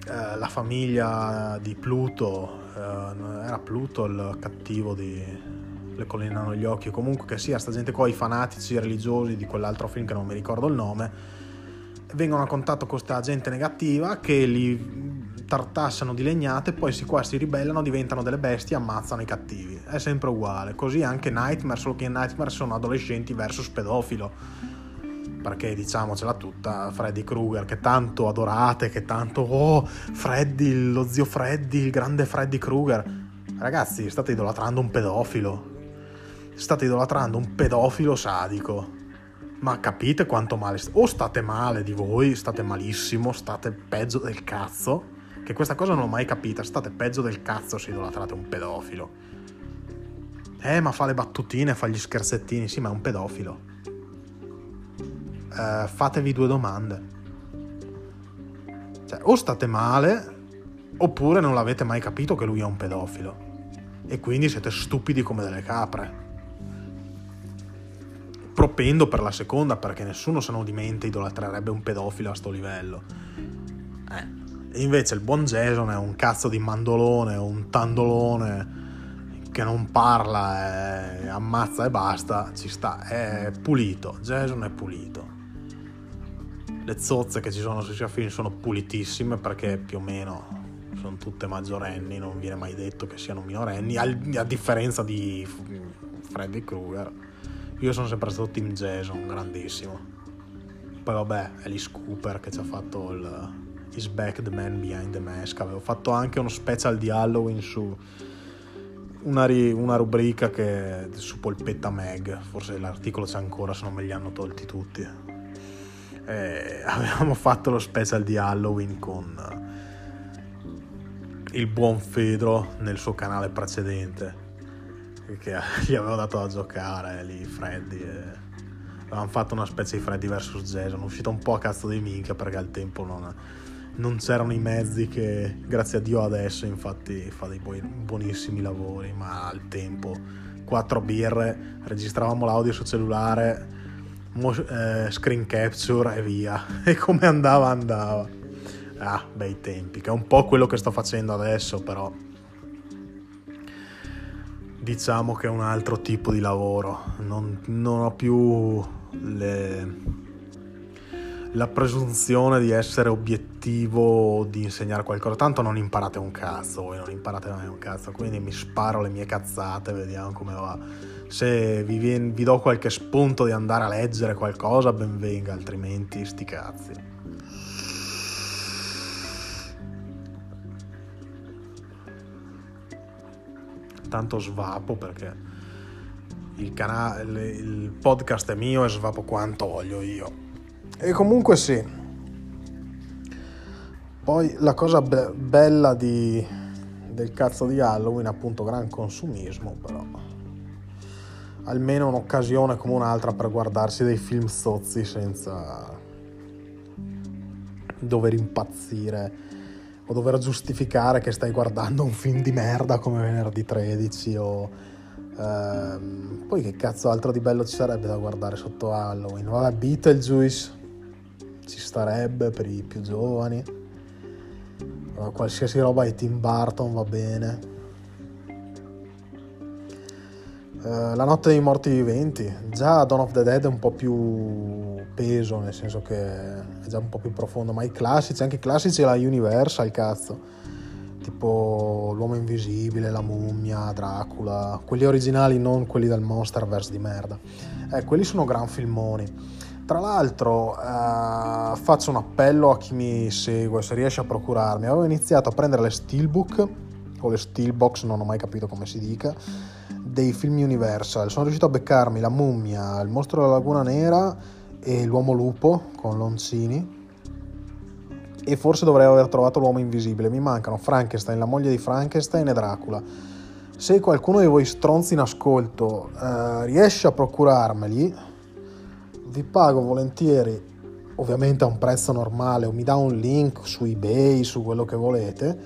eh, 0.07 0.37
la 0.37 0.49
famiglia 0.49 1.59
di 1.63 1.75
Pluto, 1.75 2.61
eh, 2.77 3.47
era 3.47 3.59
Pluto 3.59 4.05
il 4.05 4.37
cattivo 4.39 4.93
di 4.93 5.25
Le 5.95 6.07
colline 6.07 6.35
hanno 6.35 6.55
gli 6.55 6.67
occhi, 6.67 6.91
comunque 6.91 7.25
che 7.27 7.39
sia 7.39 7.59
sta 7.59 7.71
gente 7.71 7.91
qua, 7.91 8.07
i 8.07 8.13
fanatici 8.13 8.79
religiosi 8.79 9.35
di 9.37 9.47
quell'altro 9.47 9.89
film 9.89 10.05
che 10.05 10.13
non 10.13 10.27
mi 10.27 10.35
ricordo 10.35 10.67
il 10.67 10.75
nome, 10.75 11.41
vengono 12.15 12.43
a 12.43 12.47
contatto 12.47 12.87
con 12.87 12.99
questa 12.99 13.21
gente 13.21 13.51
negativa 13.51 14.19
che 14.19 14.45
li 14.45 15.01
tartassano 15.47 16.15
di 16.15 16.23
legnate, 16.23 16.73
poi 16.73 16.93
si 16.93 17.05
qua 17.05 17.23
si 17.23 17.37
ribellano, 17.37 17.83
diventano 17.83 18.23
delle 18.23 18.39
bestie 18.39 18.75
ammazzano 18.75 19.21
i 19.21 19.27
cattivi. 19.27 19.79
È 19.85 19.99
sempre 19.99 20.31
uguale. 20.31 20.75
Così 20.75 21.03
anche 21.03 21.31
Nightmare, 21.31 21.79
solo 21.79 21.95
che 21.95 22.05
in 22.05 22.13
Nightmare 22.13 22.49
sono 22.49 22.75
adolescenti 22.75 23.35
versus 23.35 23.69
pedofilo. 23.69 24.31
Perché 25.43 25.75
diciamocela 25.75 26.35
tutta, 26.35 26.91
Freddy 26.91 27.23
Krueger, 27.23 27.67
che 27.67 27.81
tanto 27.81 28.29
adorate, 28.29 28.89
che 28.89 29.05
tanto, 29.05 29.43
oh, 29.43 29.85
Freddy, 29.87 30.91
lo 30.91 31.07
zio 31.07 31.27
Freddy, 31.27 31.81
il 31.81 31.91
grande 31.91 32.25
Freddy 32.25 32.57
Krueger. 32.57 33.05
Ragazzi, 33.59 34.09
state 34.09 34.33
idolatrando 34.33 34.81
un 34.81 34.91
pedofilo. 34.91 35.71
State 36.55 36.87
idolatrando 36.87 37.37
un 37.37 37.55
pedofilo 37.55 38.17
sadico 38.17 39.01
ma 39.63 39.79
capite 39.79 40.27
quanto 40.27 40.57
male... 40.57 40.81
O 40.93 41.07
state 41.07 41.41
male 41.41 41.83
di 41.83 41.93
voi, 41.93 42.35
state 42.35 42.63
malissimo, 42.63 43.33
state 43.33 43.71
peggio 43.71 44.19
del 44.19 44.43
cazzo. 44.45 45.21
Che 45.45 45.53
questa 45.53 45.75
cosa 45.75 45.93
non 45.93 46.03
l'ho 46.03 46.09
mai 46.09 46.25
capita. 46.25 46.65
State 46.65 46.91
peggio 46.91 47.23
del 47.23 47.43
cazzo 47.43 47.79
se 47.79 47.91
idolatrate 47.91 48.35
un 48.35 48.49
pedofilo. 48.49 49.11
Eh, 50.61 50.81
ma 50.81 50.91
fa 50.91 51.07
le 51.07 51.15
battutine, 51.15 51.75
fa 51.75 51.87
gli 51.87 51.99
scherzettini. 51.99 52.67
Sì, 52.67 52.81
ma 52.81 52.89
è 52.89 52.93
un 52.93 53.01
pedofilo. 53.01 53.61
Eh, 55.53 55.87
fatevi 55.87 56.33
due 56.33 56.47
domande. 56.49 57.03
Cioè, 59.07 59.21
o 59.23 59.37
state 59.37 59.67
male, 59.67 60.37
oppure 60.97 61.39
non 61.39 61.55
l'avete 61.55 61.85
mai 61.85 62.01
capito 62.01 62.35
che 62.35 62.47
lui 62.47 62.61
è 62.61 62.65
un 62.65 62.77
pedofilo. 62.77 63.51
E 64.09 64.19
quindi 64.19 64.49
siete 64.49 64.73
stupidi 64.73 65.23
come 65.23 65.45
delle 65.45 65.63
capre. 65.63 66.22
Propendo 68.63 69.09
per 69.09 69.21
la 69.21 69.33
seconda, 69.33 69.77
perché 69.77 70.05
nessuno 70.05 70.39
sano 70.39 70.63
di 70.63 70.71
mente 70.71 71.09
idolatrerebbe 71.09 71.73
un 71.73 71.83
pedofilo 71.83 72.31
a 72.31 72.35
sto 72.37 72.49
livello. 72.49 73.03
Eh. 74.09 74.79
E 74.79 74.83
invece 74.83 75.15
il 75.15 75.21
buon 75.21 75.43
Jason 75.45 75.91
è 75.91 75.97
un 75.97 76.15
cazzo 76.15 76.49
di 76.49 76.61
mandolone, 76.61 77.35
un 77.35 77.71
tandolone 77.71 79.49
che 79.51 79.65
non 79.65 79.91
parla, 79.91 81.19
e 81.19 81.27
ammazza 81.27 81.87
e 81.87 81.91
basta, 81.91 82.53
ci 82.55 82.69
sta, 82.69 83.05
è 83.05 83.51
pulito, 83.61 84.19
Jason 84.23 84.63
è 84.63 84.71
pulito. 84.71 85.27
Le 86.85 86.99
zozze 87.01 87.41
che 87.41 87.51
ci 87.51 87.59
sono 87.59 87.81
sui 87.81 87.97
suoi 87.97 88.31
sono 88.31 88.51
pulitissime 88.53 89.39
perché 89.39 89.77
più 89.77 89.99
o 89.99 90.01
meno 90.01 90.91
sono 91.01 91.17
tutte 91.17 91.49
maggiorenni, 91.49 92.17
non 92.19 92.39
viene 92.39 92.55
mai 92.55 92.77
detto 92.77 93.09
che 93.09 93.19
siano 93.19 93.43
minorenni, 93.45 93.97
a 93.97 94.45
differenza 94.45 95.03
di 95.03 95.45
Freddy 96.31 96.63
Krueger. 96.63 97.31
Io 97.83 97.93
sono 97.93 98.07
sempre 98.07 98.31
stato 98.31 98.49
team 98.49 98.75
Jason, 98.75 99.27
grandissimo. 99.27 99.99
Poi 101.03 101.15
vabbè, 101.15 101.51
Alice 101.65 101.91
Cooper 101.91 102.39
che 102.39 102.53
ci 102.53 102.61
ha 102.61 102.63
fatto 102.63 103.11
il 103.11 103.53
Is 103.95 104.07
Back 104.07 104.41
the 104.41 104.51
Man 104.51 104.81
Behind 104.81 105.11
the 105.11 105.19
Mask. 105.19 105.59
Avevo 105.59 105.81
fatto 105.81 106.13
anche 106.13 106.39
uno 106.39 106.49
special 106.49 106.97
di 106.97 107.11
Halloween 107.11 107.61
su 107.61 107.97
una, 109.23 109.47
ri, 109.47 109.73
una 109.73 109.97
rubrica 109.97 110.49
che, 110.49 111.09
su 111.15 111.41
Polpetta 111.41 111.91
Mag. 111.91 112.41
Forse 112.41 112.79
l'articolo 112.79 113.27
c'è 113.27 113.39
ancora, 113.39 113.75
se 113.75 113.83
non 113.83 113.95
me 113.95 114.05
li 114.05 114.13
hanno 114.13 114.31
tolti 114.31 114.65
tutti. 114.65 115.05
E 116.25 116.83
avevamo 116.87 117.35
fatto 117.35 117.71
lo 117.71 117.81
special 117.81 118.23
di 118.23 118.37
Halloween 118.37 119.01
con 119.01 119.71
il 121.51 121.67
buon 121.67 121.99
Fedro 121.99 122.75
nel 122.79 122.97
suo 122.97 123.13
canale 123.15 123.49
precedente 123.49 124.42
che 125.39 125.57
gli 125.87 125.95
avevo 125.95 126.17
dato 126.17 126.39
da 126.39 126.49
giocare 126.49 127.23
lì 127.25 127.45
Freddy 127.45 128.01
e 128.01 128.21
avevamo 129.07 129.29
fatto 129.29 129.55
una 129.55 129.67
specie 129.67 129.97
di 129.97 130.03
Freddy 130.03 130.27
vs 130.29 130.63
Jason 130.63 131.03
uscito 131.03 131.31
un 131.31 131.39
po' 131.39 131.55
a 131.55 131.59
cazzo 131.59 131.89
di 131.89 132.01
minchia 132.01 132.35
perché 132.35 132.57
al 132.57 132.71
tempo 132.71 133.05
non, 133.05 133.35
non 133.97 134.17
c'erano 134.17 134.53
i 134.53 134.59
mezzi 134.59 135.09
che 135.09 135.57
grazie 135.67 135.99
a 135.99 136.01
Dio 136.01 136.23
adesso 136.23 136.67
infatti 136.67 137.31
fa 137.31 137.47
dei 137.47 137.61
buonissimi 137.61 138.61
lavori 138.61 139.13
ma 139.13 139.49
al 139.49 139.69
tempo 139.69 140.15
quattro 140.65 141.01
birre 141.01 141.81
registravamo 141.85 142.47
l'audio 142.47 142.73
sul 142.73 142.87
cellulare 142.87 143.69
eh, 144.35 145.11
screen 145.11 145.45
capture 145.47 146.17
e 146.17 146.23
via 146.23 146.65
e 146.85 146.95
come 146.95 147.27
andava 147.27 147.69
andava. 147.69 148.41
Ah 148.99 149.25
bei 149.35 149.61
tempi 149.61 150.01
che 150.01 150.09
è 150.09 150.13
un 150.13 150.27
po' 150.27 150.45
quello 150.45 150.67
che 150.67 150.77
sto 150.77 150.93
facendo 150.93 151.35
adesso 151.35 151.83
però 151.83 152.11
diciamo 154.83 155.35
che 155.35 155.47
è 155.47 155.51
un 155.51 155.61
altro 155.61 156.01
tipo 156.01 156.33
di 156.33 156.41
lavoro 156.41 157.15
non, 157.19 157.61
non 157.67 158.01
ho 158.01 158.11
più 158.11 158.83
le 159.11 160.21
la 161.53 161.67
presunzione 161.67 162.61
di 162.61 162.71
essere 162.71 163.09
obiettivo 163.09 164.47
di 164.49 164.63
insegnare 164.63 165.03
qualcosa. 165.03 165.37
Tanto 165.37 165.61
non 165.63 165.77
imparate 165.77 166.19
un 166.19 166.31
cazzo, 166.31 166.83
voi 166.83 166.97
non 166.97 167.11
imparate 167.11 167.51
mai 167.51 167.67
un 167.67 167.79
cazzo, 167.79 168.11
quindi 168.13 168.41
mi 168.41 168.53
sparo 168.53 169.03
le 169.03 169.11
mie 169.11 169.27
cazzate, 169.27 169.93
vediamo 169.93 170.33
come 170.33 170.55
va. 170.55 170.79
Se 171.29 171.83
vi, 171.85 171.99
vi 171.99 172.45
do 172.45 172.59
qualche 172.59 172.91
spunto 172.91 173.45
di 173.45 173.53
andare 173.53 173.85
a 173.85 173.89
leggere 173.89 174.35
qualcosa, 174.35 174.93
ben 174.93 175.19
venga, 175.19 175.53
altrimenti 175.53 176.25
sti 176.25 176.45
cazzi. 176.45 177.12
Tanto 184.13 184.39
svapo 184.39 184.95
perché 184.95 185.35
il, 186.57 186.75
canale, 186.75 187.49
il 187.49 187.91
podcast 187.99 188.53
è 188.53 188.55
mio 188.55 188.85
e 188.85 188.91
svapo 188.91 189.23
quanto 189.23 189.67
voglio 189.67 190.03
io. 190.03 190.31
E 190.99 191.13
comunque 191.13 191.57
sì. 191.57 191.83
Poi 194.23 194.55
la 194.59 194.75
cosa 194.75 195.01
be- 195.01 195.33
bella 195.35 195.95
di, 195.95 196.47
del 197.09 197.33
cazzo 197.33 197.65
di 197.65 197.81
Halloween, 197.81 198.27
appunto, 198.27 198.65
gran 198.65 198.91
consumismo, 198.91 199.79
però. 199.81 200.05
Almeno 201.65 202.09
un'occasione 202.09 202.77
come 202.77 202.93
un'altra 202.93 203.33
per 203.33 203.51
guardarsi 203.51 204.05
dei 204.05 204.19
film 204.19 204.45
zozzi 204.45 205.07
senza 205.07 205.89
dover 207.99 208.35
impazzire 208.35 209.33
o 210.13 210.15
dover 210.15 210.39
giustificare 210.39 211.21
che 211.21 211.33
stai 211.33 211.51
guardando 211.51 212.05
un 212.05 212.13
film 212.13 212.43
di 212.43 212.53
merda 212.53 212.99
come 212.99 213.23
venerdì 213.23 213.65
13 213.65 214.37
o 214.37 214.71
ehm, 215.39 216.45
poi 216.47 216.63
che 216.63 216.73
cazzo 216.73 217.11
altro 217.11 217.33
di 217.33 217.41
bello 217.41 217.65
ci 217.65 217.75
sarebbe 217.75 218.07
da 218.07 218.17
guardare 218.17 218.57
sotto 218.57 218.93
Halloween 218.93 219.47
vabbè 219.47 219.75
Beetlejuice 219.75 220.81
ci 221.67 221.79
starebbe 221.79 222.51
per 222.51 222.67
i 222.67 222.83
più 222.83 223.01
giovani. 223.01 223.63
Qualsiasi 225.33 225.79
roba 225.79 226.05
di 226.05 226.15
Tim 226.15 226.41
Burton 226.41 226.93
va 226.93 227.05
bene. 227.05 227.72
Uh, 230.83 231.15
la 231.15 231.23
notte 231.23 231.51
dei 231.51 231.61
morti 231.61 231.91
viventi, 231.91 232.53
già 232.71 233.05
Dawn 233.05 233.21
of 233.21 233.31
the 233.31 233.45
Dead 233.45 233.63
è 233.63 233.69
un 233.69 233.79
po' 233.79 233.93
più 233.93 234.97
peso, 235.15 235.61
nel 235.61 235.73
senso 235.73 236.03
che 236.03 236.17
è 236.17 236.87
già 236.89 236.99
un 236.99 237.09
po' 237.09 237.19
più 237.19 237.33
profondo, 237.33 237.73
ma 237.73 237.85
i 237.85 237.93
classici, 237.93 238.43
anche 238.43 238.57
i 238.57 238.59
classici 238.59 239.03
la 239.03 239.13
Universal, 239.13 239.93
cazzo, 239.93 240.41
tipo 241.23 242.13
L'uomo 242.17 242.35
invisibile, 242.35 243.11
La 243.11 243.21
mummia, 243.21 243.93
Dracula, 243.93 244.81
quelli 244.85 245.05
originali, 245.05 245.57
non 245.59 245.87
quelli 245.87 246.09
del 246.09 246.21
Monsterverse 246.21 246.91
di 246.91 246.99
merda. 246.99 247.39
Eh, 247.93 248.05
quelli 248.05 248.25
sono 248.25 248.45
gran 248.45 248.67
filmoni. 248.67 249.61
Tra 249.87 250.01
l'altro 250.01 250.77
eh, 250.81 251.77
faccio 251.77 252.11
un 252.11 252.17
appello 252.17 252.71
a 252.71 252.79
chi 252.79 252.95
mi 252.95 253.31
segue, 253.31 253.83
se 253.83 253.95
riesce 253.95 254.21
a 254.21 254.25
procurarmi. 254.25 254.87
Avevo 254.87 255.05
iniziato 255.05 255.49
a 255.49 255.53
prendere 255.53 255.83
le 255.83 255.91
steelbook 255.91 256.69
o 257.21 257.29
le 257.29 257.37
steelbox, 257.37 258.03
non 258.03 258.21
ho 258.21 258.25
mai 258.25 258.39
capito 258.39 258.67
come 258.67 258.87
si 258.87 258.99
dica, 258.99 259.33
dei 260.13 260.33
film 260.35 260.59
Universal. 260.59 261.31
Sono 261.31 261.45
riuscito 261.45 261.67
a 261.67 261.71
beccarmi 261.71 262.21
La 262.21 262.29
mummia, 262.29 263.01
Il 263.01 263.09
mostro 263.09 263.41
della 263.41 263.55
laguna 263.55 263.83
nera 263.83 264.37
e 264.79 265.07
L'uomo 265.07 265.33
lupo 265.33 265.85
con 265.97 266.19
Loncini. 266.19 267.01
E 268.45 268.57
forse 268.57 268.85
dovrei 268.85 269.07
aver 269.07 269.29
trovato 269.29 269.59
l'uomo 269.59 269.79
invisibile. 269.79 270.29
Mi 270.29 270.41
mancano 270.41 270.77
Frankenstein, 270.77 271.39
la 271.39 271.47
moglie 271.47 271.71
di 271.71 271.79
Frankenstein 271.79 272.49
e 272.49 272.53
Dracula. 272.53 273.03
Se 273.77 274.01
qualcuno 274.01 274.41
di 274.41 274.47
voi 274.47 274.65
stronzi 274.65 275.15
in 275.15 275.21
ascolto 275.21 276.11
eh, 276.21 276.67
riesce 276.67 277.07
a 277.07 277.13
procurarmeli, 277.13 278.15
vi 279.29 279.43
pago 279.45 279.81
volentieri, 279.81 280.61
ovviamente 281.15 281.65
a 281.65 281.69
un 281.69 281.79
prezzo 281.79 282.13
normale, 282.13 282.67
o 282.67 282.73
mi 282.73 282.83
dà 282.83 282.97
un 282.97 283.17
link 283.17 283.67
su 283.67 283.85
eBay, 283.85 284.45
su 284.45 284.63
quello 284.63 284.85
che 284.85 284.97
volete, 284.97 285.59